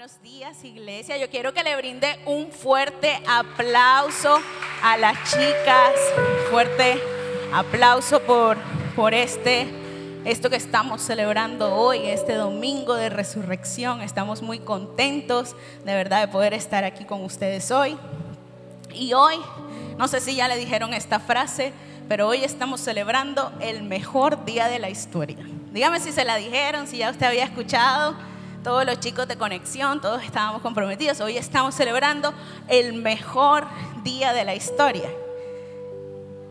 buenos 0.00 0.22
días 0.22 0.64
iglesia. 0.64 1.18
Yo 1.18 1.28
quiero 1.28 1.52
que 1.52 1.62
le 1.62 1.76
brinde 1.76 2.18
un 2.24 2.50
fuerte 2.50 3.22
aplauso 3.28 4.38
a 4.82 4.96
las 4.96 5.14
chicas, 5.24 5.92
fuerte 6.50 6.98
aplauso 7.52 8.22
por, 8.22 8.56
por 8.96 9.12
este, 9.12 9.66
esto 10.24 10.48
que 10.48 10.56
estamos 10.56 11.02
celebrando 11.02 11.74
hoy, 11.74 12.06
este 12.06 12.32
domingo 12.32 12.94
de 12.94 13.10
resurrección. 13.10 14.00
Estamos 14.00 14.40
muy 14.40 14.58
contentos 14.58 15.54
de 15.84 15.94
verdad 15.94 16.22
de 16.22 16.28
poder 16.28 16.54
estar 16.54 16.82
aquí 16.82 17.04
con 17.04 17.22
ustedes 17.22 17.70
hoy. 17.70 17.98
Y 18.94 19.12
hoy, 19.12 19.36
no 19.98 20.08
sé 20.08 20.22
si 20.22 20.34
ya 20.34 20.48
le 20.48 20.56
dijeron 20.56 20.94
esta 20.94 21.20
frase, 21.20 21.74
pero 22.08 22.26
hoy 22.26 22.42
estamos 22.42 22.80
celebrando 22.80 23.52
el 23.60 23.82
mejor 23.82 24.46
día 24.46 24.66
de 24.68 24.78
la 24.78 24.88
historia. 24.88 25.36
Dígame 25.74 26.00
si 26.00 26.10
se 26.10 26.24
la 26.24 26.36
dijeron, 26.36 26.86
si 26.86 26.96
ya 26.96 27.10
usted 27.10 27.26
había 27.26 27.44
escuchado 27.44 28.29
todos 28.62 28.84
los 28.84 29.00
chicos 29.00 29.26
de 29.26 29.36
conexión, 29.36 30.00
todos 30.00 30.22
estábamos 30.22 30.60
comprometidos. 30.62 31.20
Hoy 31.20 31.36
estamos 31.36 31.74
celebrando 31.74 32.32
el 32.68 32.92
mejor 32.92 33.66
día 34.04 34.32
de 34.32 34.44
la 34.44 34.54
historia. 34.54 35.08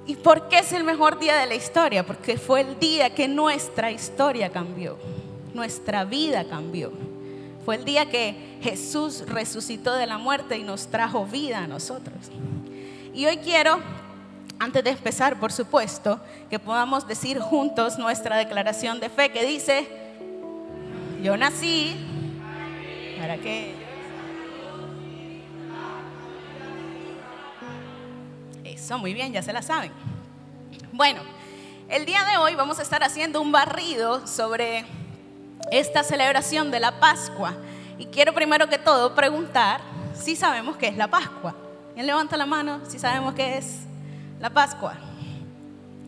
¿Y 0.08 0.16
por 0.16 0.50
qué 0.50 0.60
es 0.60 0.74
el 0.74 0.84
mejor 0.84 1.20
día 1.20 1.38
de 1.38 1.46
la 1.46 1.54
historia? 1.54 2.06
Porque 2.06 2.38
fue 2.38 2.62
el 2.62 2.80
día 2.80 3.14
que 3.14 3.28
nuestra 3.28 3.92
historia 3.92 4.52
cambió, 4.52 4.98
nuestra 5.54 6.04
vida 6.04 6.46
cambió. 6.46 6.92
Fue 7.64 7.76
el 7.76 7.86
día 7.86 8.10
que 8.10 8.58
Jesús 8.64 9.26
resucitó 9.28 9.94
de 9.94 10.08
la 10.08 10.18
muerte 10.18 10.58
y 10.58 10.64
nos 10.64 10.88
trajo 10.88 11.26
vida 11.26 11.60
a 11.60 11.68
nosotros. 11.68 12.18
Y 13.14 13.28
hoy 13.28 13.38
quiero, 13.38 13.80
antes 14.58 14.84
de 14.84 14.90
empezar, 14.90 15.40
por 15.40 15.52
supuesto, 15.52 16.20
que 16.50 16.58
podamos 16.58 17.08
decir 17.08 17.40
juntos 17.40 18.00
nuestra 18.00 18.38
declaración 18.38 19.00
de 19.00 19.10
fe 19.10 19.32
que 19.32 19.46
dice, 19.46 20.09
yo 21.22 21.38
nací 21.38 21.96
para 23.20 23.38
que 23.38 23.78
Eso, 28.64 28.98
muy 28.98 29.14
bien, 29.14 29.34
ya 29.34 29.42
se 29.42 29.52
la 29.52 29.62
saben. 29.62 29.92
Bueno, 30.92 31.22
el 31.90 32.06
día 32.06 32.24
de 32.24 32.38
hoy 32.38 32.56
vamos 32.56 32.80
a 32.80 32.82
estar 32.82 33.04
haciendo 33.04 33.42
un 33.42 33.52
barrido 33.52 34.26
sobre 34.26 34.86
esta 35.72 36.04
celebración 36.04 36.72
de 36.72 36.80
la 36.80 37.00
Pascua. 37.00 37.56
Y 37.98 38.06
quiero 38.06 38.34
primero 38.34 38.70
que 38.70 38.78
todo 38.78 39.16
preguntar 39.16 39.82
si 40.14 40.36
sabemos 40.36 40.78
qué 40.78 40.88
es 40.88 40.98
la 40.98 41.10
Pascua. 41.10 41.56
¿Quién 41.94 42.08
levanta 42.08 42.38
la 42.38 42.46
mano 42.46 42.80
si 42.88 43.00
sabemos 43.00 43.34
qué 43.34 43.58
es 43.58 43.82
la 44.40 44.50
Pascua? 44.50 44.96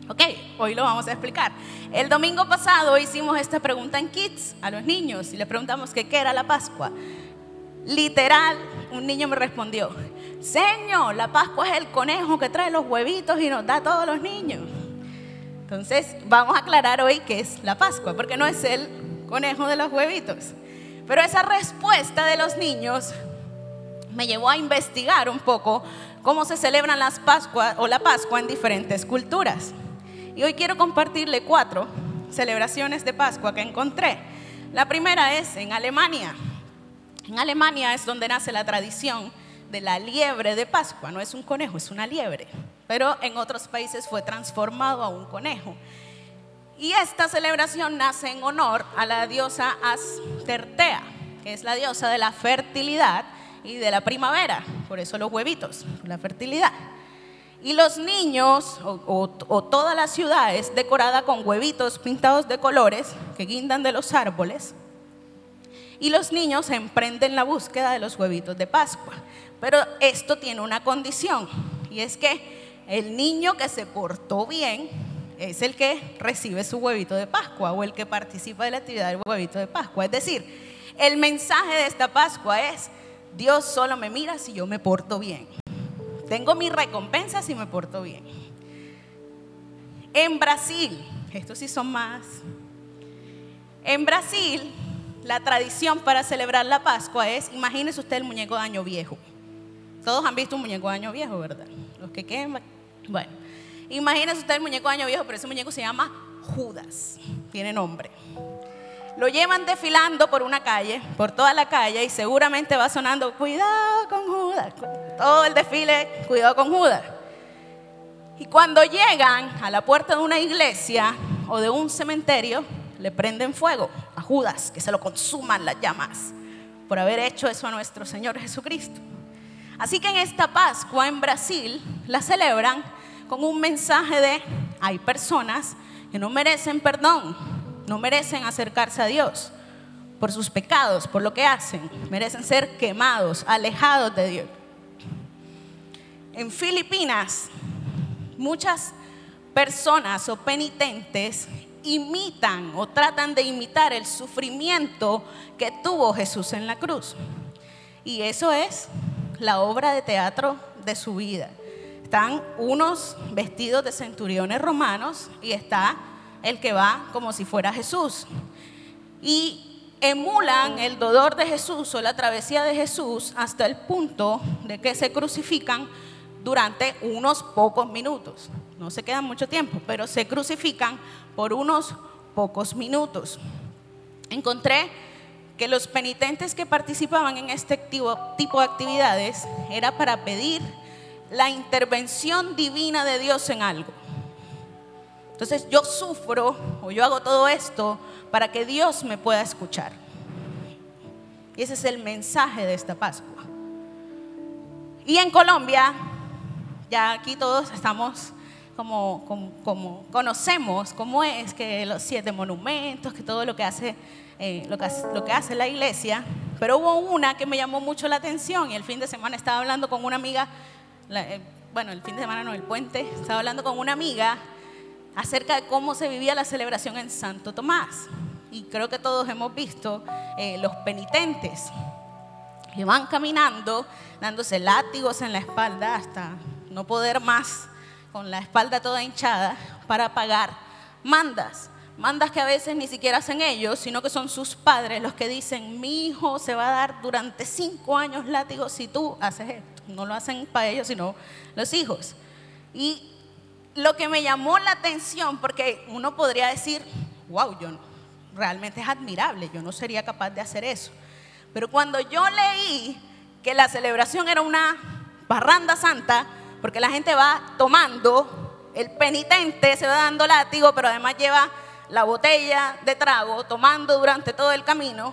Ok, 0.08 0.22
hoy 0.62 0.74
lo 0.74 0.84
vamos 0.84 1.08
a 1.08 1.12
explicar. 1.12 1.52
El 1.92 2.08
domingo 2.08 2.46
pasado 2.48 2.96
hicimos 2.96 3.38
esta 3.38 3.60
pregunta 3.60 3.98
en 3.98 4.08
Kids 4.08 4.54
a 4.62 4.70
los 4.70 4.84
niños 4.84 5.32
y 5.32 5.36
le 5.36 5.44
preguntamos 5.44 5.92
qué 5.92 6.06
era 6.10 6.32
la 6.32 6.44
Pascua. 6.44 6.92
Literal, 7.84 8.56
un 8.92 9.06
niño 9.06 9.26
me 9.26 9.34
respondió, 9.34 9.90
Señor, 10.40 11.16
la 11.16 11.28
Pascua 11.28 11.68
es 11.68 11.78
el 11.78 11.88
conejo 11.88 12.38
que 12.38 12.48
trae 12.48 12.70
los 12.70 12.86
huevitos 12.86 13.40
y 13.40 13.50
nos 13.50 13.66
da 13.66 13.76
a 13.76 13.82
todos 13.82 14.06
los 14.06 14.20
niños. 14.20 14.62
Entonces, 15.62 16.14
vamos 16.26 16.54
a 16.54 16.60
aclarar 16.60 17.00
hoy 17.00 17.20
qué 17.26 17.40
es 17.40 17.62
la 17.64 17.76
Pascua, 17.76 18.14
porque 18.14 18.36
no 18.36 18.46
es 18.46 18.62
el 18.62 18.88
conejo 19.28 19.66
de 19.66 19.74
los 19.76 19.90
huevitos. 19.90 20.52
Pero 21.08 21.22
esa 21.22 21.42
respuesta 21.42 22.24
de 22.26 22.36
los 22.36 22.56
niños 22.56 23.12
me 24.14 24.26
llevó 24.28 24.48
a 24.48 24.56
investigar 24.56 25.28
un 25.28 25.40
poco 25.40 25.82
cómo 26.22 26.44
se 26.44 26.56
celebran 26.56 27.00
las 27.00 27.18
Pascuas 27.18 27.74
o 27.78 27.88
la 27.88 27.98
Pascua 27.98 28.38
en 28.38 28.46
diferentes 28.46 29.04
culturas. 29.04 29.72
Y 30.34 30.42
hoy 30.42 30.54
quiero 30.54 30.78
compartirle 30.78 31.42
cuatro 31.42 31.86
celebraciones 32.30 33.04
de 33.04 33.12
Pascua 33.12 33.54
que 33.54 33.60
encontré. 33.60 34.18
La 34.72 34.86
primera 34.86 35.34
es 35.34 35.56
en 35.56 35.72
Alemania. 35.72 36.34
En 37.28 37.38
Alemania 37.38 37.92
es 37.92 38.06
donde 38.06 38.28
nace 38.28 38.50
la 38.50 38.64
tradición 38.64 39.30
de 39.70 39.82
la 39.82 39.98
liebre 39.98 40.54
de 40.54 40.64
Pascua. 40.64 41.12
No 41.12 41.20
es 41.20 41.34
un 41.34 41.42
conejo, 41.42 41.76
es 41.76 41.90
una 41.90 42.06
liebre. 42.06 42.48
Pero 42.86 43.16
en 43.20 43.36
otros 43.36 43.68
países 43.68 44.08
fue 44.08 44.22
transformado 44.22 45.02
a 45.02 45.08
un 45.08 45.26
conejo. 45.26 45.76
Y 46.78 46.92
esta 46.92 47.28
celebración 47.28 47.98
nace 47.98 48.30
en 48.30 48.42
honor 48.42 48.86
a 48.96 49.04
la 49.04 49.26
diosa 49.26 49.76
Astertea, 49.84 51.02
que 51.42 51.52
es 51.52 51.62
la 51.62 51.74
diosa 51.74 52.08
de 52.08 52.16
la 52.16 52.32
fertilidad 52.32 53.26
y 53.64 53.76
de 53.76 53.90
la 53.90 54.00
primavera. 54.00 54.64
Por 54.88 54.98
eso 54.98 55.18
los 55.18 55.30
huevitos, 55.30 55.84
la 56.04 56.16
fertilidad. 56.16 56.72
Y 57.64 57.74
los 57.74 57.96
niños 57.96 58.80
o, 58.84 59.28
toda 59.70 59.94
la 59.94 60.08
ciudad 60.08 60.54
es 60.54 60.74
decorada 60.74 61.22
con 61.22 61.46
huevitos 61.46 62.00
pintados 62.00 62.48
de 62.48 62.58
colores 62.58 63.14
que 63.36 63.44
guindan 63.44 63.84
de 63.84 63.92
los 63.92 64.12
árboles. 64.14 64.74
Y 66.00 66.10
los 66.10 66.32
niños 66.32 66.70
emprenden 66.70 67.36
la 67.36 67.44
búsqueda 67.44 67.92
de 67.92 68.00
los 68.00 68.18
huevitos 68.18 68.58
de 68.58 68.66
Pascua. 68.66 69.14
Pero 69.60 69.78
esto 70.00 70.38
tiene 70.38 70.60
una 70.60 70.82
condición 70.82 71.48
y 71.88 72.00
es 72.00 72.16
que 72.16 72.40
el 72.88 73.16
niño 73.16 73.54
que 73.54 73.68
se 73.68 73.86
portó 73.86 74.44
bien 74.44 74.90
es 75.38 75.62
el 75.62 75.76
que 75.76 76.16
recibe 76.18 76.64
su 76.64 76.78
huevito 76.78 77.14
de 77.14 77.28
Pascua 77.28 77.70
o 77.70 77.84
el 77.84 77.92
que 77.92 78.06
participa 78.06 78.64
de 78.64 78.72
la 78.72 78.78
actividad 78.78 79.10
del 79.10 79.20
huevito 79.24 79.60
de 79.60 79.68
Pascua. 79.68 80.06
Es 80.06 80.10
decir, 80.10 80.44
el 80.98 81.16
mensaje 81.16 81.74
de 81.74 81.86
esta 81.86 82.08
Pascua 82.08 82.60
es, 82.70 82.90
Dios 83.36 83.64
solo 83.64 83.96
me 83.96 84.10
mira 84.10 84.36
si 84.38 84.52
yo 84.52 84.66
me 84.66 84.80
porto 84.80 85.20
bien. 85.20 85.61
Tengo 86.28 86.54
mi 86.54 86.70
recompensa 86.70 87.42
si 87.42 87.54
me 87.54 87.66
porto 87.66 88.02
bien. 88.02 88.24
En 90.14 90.38
Brasil, 90.38 90.98
estos 91.32 91.58
sí 91.58 91.68
son 91.68 91.90
más. 91.90 92.22
En 93.84 94.04
Brasil, 94.04 94.70
la 95.24 95.40
tradición 95.40 96.00
para 96.00 96.22
celebrar 96.22 96.66
la 96.66 96.82
Pascua 96.82 97.28
es, 97.28 97.50
imagínese 97.52 98.00
usted 98.00 98.16
el 98.16 98.24
muñeco 98.24 98.54
de 98.54 98.60
año 98.60 98.84
viejo. 98.84 99.16
Todos 100.04 100.24
han 100.24 100.34
visto 100.34 100.56
un 100.56 100.62
muñeco 100.62 100.88
de 100.88 100.94
año 100.96 101.12
viejo, 101.12 101.38
¿verdad? 101.38 101.66
Los 102.00 102.10
que 102.10 102.24
queman. 102.24 102.62
Bueno, 103.08 103.30
imagínese 103.88 104.40
usted 104.40 104.54
el 104.54 104.60
muñeco 104.60 104.88
de 104.88 104.94
año 104.94 105.06
viejo, 105.06 105.24
pero 105.24 105.36
ese 105.36 105.46
muñeco 105.46 105.70
se 105.70 105.80
llama 105.80 106.10
Judas. 106.42 107.18
Tiene 107.50 107.72
nombre. 107.72 108.10
Lo 109.16 109.28
llevan 109.28 109.66
desfilando 109.66 110.28
por 110.28 110.42
una 110.42 110.62
calle, 110.62 111.02
por 111.16 111.32
toda 111.32 111.52
la 111.52 111.68
calle, 111.68 112.02
y 112.02 112.08
seguramente 112.08 112.76
va 112.76 112.88
sonando, 112.88 113.34
cuidado 113.34 114.08
con 114.08 114.26
Judas. 114.26 114.72
Todo 115.18 115.44
el 115.44 115.54
desfile, 115.54 116.24
cuidado 116.26 116.54
con 116.54 116.70
Judas. 116.70 117.02
Y 118.38 118.46
cuando 118.46 118.82
llegan 118.84 119.50
a 119.62 119.70
la 119.70 119.82
puerta 119.82 120.16
de 120.16 120.22
una 120.22 120.38
iglesia 120.38 121.14
o 121.48 121.60
de 121.60 121.68
un 121.68 121.90
cementerio, 121.90 122.64
le 122.98 123.10
prenden 123.10 123.52
fuego 123.52 123.90
a 124.16 124.22
Judas, 124.22 124.70
que 124.70 124.80
se 124.80 124.90
lo 124.90 124.98
consuman 124.98 125.64
las 125.64 125.80
llamas, 125.80 126.32
por 126.88 126.98
haber 126.98 127.18
hecho 127.18 127.48
eso 127.48 127.66
a 127.66 127.70
nuestro 127.70 128.06
Señor 128.06 128.38
Jesucristo. 128.38 129.00
Así 129.78 130.00
que 130.00 130.08
en 130.08 130.16
esta 130.16 130.48
Pascua 130.48 131.08
en 131.08 131.20
Brasil 131.20 131.82
la 132.06 132.22
celebran 132.22 132.82
con 133.28 133.44
un 133.44 133.60
mensaje 133.60 134.20
de, 134.20 134.42
hay 134.80 134.98
personas 134.98 135.76
que 136.10 136.18
no 136.18 136.30
merecen 136.30 136.80
perdón, 136.80 137.36
no 137.86 137.98
merecen 137.98 138.44
acercarse 138.44 139.02
a 139.02 139.06
Dios 139.06 139.52
por 140.20 140.30
sus 140.30 140.50
pecados, 140.50 141.08
por 141.08 141.22
lo 141.22 141.34
que 141.34 141.44
hacen. 141.44 141.90
Merecen 142.10 142.44
ser 142.44 142.76
quemados, 142.76 143.44
alejados 143.46 144.14
de 144.14 144.28
Dios. 144.28 144.46
En 146.32 146.50
Filipinas, 146.50 147.48
muchas 148.38 148.92
personas 149.52 150.28
o 150.28 150.36
penitentes 150.36 151.48
imitan 151.82 152.72
o 152.76 152.86
tratan 152.86 153.34
de 153.34 153.42
imitar 153.42 153.92
el 153.92 154.06
sufrimiento 154.06 155.24
que 155.58 155.72
tuvo 155.82 156.14
Jesús 156.14 156.52
en 156.52 156.66
la 156.66 156.76
cruz. 156.76 157.16
Y 158.04 158.22
eso 158.22 158.52
es 158.52 158.88
la 159.38 159.60
obra 159.60 159.92
de 159.92 160.02
teatro 160.02 160.56
de 160.84 160.94
su 160.94 161.16
vida. 161.16 161.50
Están 162.02 162.42
unos 162.58 163.16
vestidos 163.32 163.84
de 163.84 163.92
centuriones 163.92 164.60
romanos 164.60 165.28
y 165.40 165.52
está 165.52 165.96
el 166.42 166.60
que 166.60 166.72
va 166.72 167.08
como 167.12 167.32
si 167.32 167.44
fuera 167.44 167.72
Jesús. 167.72 168.26
Y 169.20 169.72
emulan 170.00 170.78
el 170.78 170.98
dolor 170.98 171.36
de 171.36 171.46
Jesús 171.46 171.94
o 171.94 172.02
la 172.02 172.16
travesía 172.16 172.64
de 172.64 172.74
Jesús 172.74 173.32
hasta 173.36 173.66
el 173.66 173.76
punto 173.76 174.40
de 174.64 174.78
que 174.78 174.94
se 174.94 175.12
crucifican 175.12 175.88
durante 176.42 176.96
unos 177.02 177.42
pocos 177.42 177.88
minutos. 177.88 178.50
No 178.78 178.90
se 178.90 179.04
quedan 179.04 179.24
mucho 179.24 179.48
tiempo, 179.48 179.80
pero 179.86 180.08
se 180.08 180.26
crucifican 180.26 180.98
por 181.36 181.52
unos 181.52 181.94
pocos 182.34 182.74
minutos. 182.74 183.38
Encontré 184.28 184.90
que 185.56 185.68
los 185.68 185.86
penitentes 185.86 186.54
que 186.54 186.66
participaban 186.66 187.36
en 187.36 187.50
este 187.50 187.76
tipo 187.76 188.58
de 188.58 188.64
actividades 188.64 189.46
era 189.70 189.96
para 189.96 190.24
pedir 190.24 190.60
la 191.30 191.48
intervención 191.48 192.56
divina 192.56 193.04
de 193.04 193.20
Dios 193.20 193.48
en 193.50 193.62
algo. 193.62 193.92
Entonces 195.42 195.68
yo 195.68 195.82
sufro 195.82 196.54
o 196.82 196.92
yo 196.92 197.04
hago 197.04 197.20
todo 197.20 197.48
esto 197.48 197.98
para 198.30 198.52
que 198.52 198.64
Dios 198.64 199.02
me 199.02 199.18
pueda 199.18 199.42
escuchar. 199.42 199.90
Y 201.56 201.62
ese 201.62 201.74
es 201.74 201.84
el 201.84 201.98
mensaje 201.98 202.64
de 202.64 202.74
esta 202.74 202.94
Pascua. 202.94 203.42
Y 205.04 205.16
en 205.16 205.32
Colombia, 205.32 205.94
ya 206.92 207.10
aquí 207.10 207.34
todos 207.34 207.72
estamos 207.72 208.32
como, 208.76 209.24
como, 209.64 210.04
conocemos 210.12 210.92
cómo 210.92 211.24
es 211.24 211.54
que 211.54 211.86
los 211.86 212.04
siete 212.04 212.30
monumentos, 212.30 213.12
que 213.12 213.24
todo 213.24 213.44
lo 213.44 213.56
que 213.56 213.64
hace, 213.64 213.96
eh, 214.38 214.64
lo 214.68 215.24
que 215.24 215.32
hace 215.32 215.56
la 215.56 215.66
iglesia, 215.66 216.24
pero 216.60 216.78
hubo 216.78 217.00
una 217.00 217.36
que 217.36 217.46
me 217.46 217.56
llamó 217.56 217.80
mucho 217.80 218.06
la 218.06 218.14
atención 218.14 218.70
y 218.70 218.76
el 218.76 218.84
fin 218.84 219.00
de 219.00 219.08
semana 219.08 219.34
estaba 219.34 219.58
hablando 219.58 219.90
con 219.90 220.04
una 220.04 220.14
amiga, 220.14 220.46
eh, 221.10 221.40
bueno, 221.74 221.90
el 221.90 222.00
fin 222.00 222.14
de 222.14 222.22
semana 222.22 222.44
no, 222.44 222.54
el 222.54 222.62
puente, 222.62 223.00
estaba 223.20 223.40
hablando 223.40 223.64
con 223.64 223.76
una 223.76 223.92
amiga 223.92 224.38
acerca 225.14 225.56
de 225.56 225.66
cómo 225.66 225.94
se 225.94 226.08
vivía 226.08 226.34
la 226.34 226.44
celebración 226.44 226.96
en 226.96 227.10
Santo 227.10 227.52
Tomás. 227.52 228.06
Y 228.50 228.64
creo 228.64 228.88
que 228.88 228.98
todos 228.98 229.28
hemos 229.28 229.54
visto 229.54 230.04
eh, 230.38 230.58
los 230.58 230.74
penitentes 230.84 231.70
que 232.74 232.84
van 232.84 233.06
caminando, 233.06 233.86
dándose 234.20 234.58
látigos 234.58 235.20
en 235.22 235.32
la 235.32 235.38
espalda 235.38 235.94
hasta 235.94 236.32
no 236.70 236.86
poder 236.86 237.20
más, 237.20 237.68
con 238.12 238.30
la 238.30 238.38
espalda 238.38 238.80
toda 238.80 239.02
hinchada, 239.02 239.56
para 239.86 240.14
pagar 240.14 240.50
mandas. 241.02 241.68
Mandas 241.98 242.30
que 242.30 242.40
a 242.40 242.46
veces 242.46 242.74
ni 242.74 242.88
siquiera 242.88 243.18
hacen 243.18 243.42
ellos, 243.42 243.78
sino 243.78 244.00
que 244.00 244.08
son 244.08 244.28
sus 244.28 244.54
padres 244.54 245.02
los 245.02 245.12
que 245.12 245.28
dicen, 245.28 245.78
mi 245.80 246.06
hijo 246.06 246.38
se 246.38 246.54
va 246.54 246.68
a 246.68 246.70
dar 246.70 247.02
durante 247.02 247.44
cinco 247.44 247.96
años 247.96 248.26
látigo 248.26 248.68
si 248.68 248.88
tú 248.88 249.16
haces 249.20 249.50
esto. 249.50 249.82
No 249.88 250.06
lo 250.06 250.14
hacen 250.14 250.46
para 250.46 250.68
ellos, 250.68 250.86
sino 250.86 251.14
los 251.54 251.72
hijos. 251.74 252.14
Y 252.72 253.11
lo 253.74 253.96
que 253.96 254.08
me 254.08 254.22
llamó 254.22 254.58
la 254.58 254.72
atención, 254.72 255.38
porque 255.38 255.84
uno 255.88 256.14
podría 256.14 256.48
decir, 256.48 256.82
wow, 257.28 257.58
yo 257.58 257.70
realmente 258.34 258.80
es 258.80 258.88
admirable, 258.88 259.50
yo 259.52 259.62
no 259.62 259.72
sería 259.72 260.04
capaz 260.04 260.30
de 260.30 260.40
hacer 260.40 260.64
eso. 260.64 260.92
Pero 261.52 261.68
cuando 261.68 262.00
yo 262.00 262.24
leí 262.30 263.00
que 263.42 263.54
la 263.54 263.68
celebración 263.68 264.28
era 264.28 264.40
una 264.40 264.76
parranda 265.28 265.76
santa, 265.76 266.26
porque 266.60 266.80
la 266.80 266.90
gente 266.90 267.14
va 267.14 267.42
tomando, 267.58 268.70
el 268.74 268.90
penitente 268.92 269.76
se 269.76 269.86
va 269.86 269.94
dando 269.94 270.26
látigo, 270.26 270.72
pero 270.74 270.88
además 270.88 271.16
lleva 271.18 271.50
la 271.88 272.04
botella 272.04 272.76
de 272.84 272.94
trago, 272.94 273.44
tomando 273.44 273.98
durante 273.98 274.32
todo 274.32 274.52
el 274.52 274.64
camino. 274.64 275.08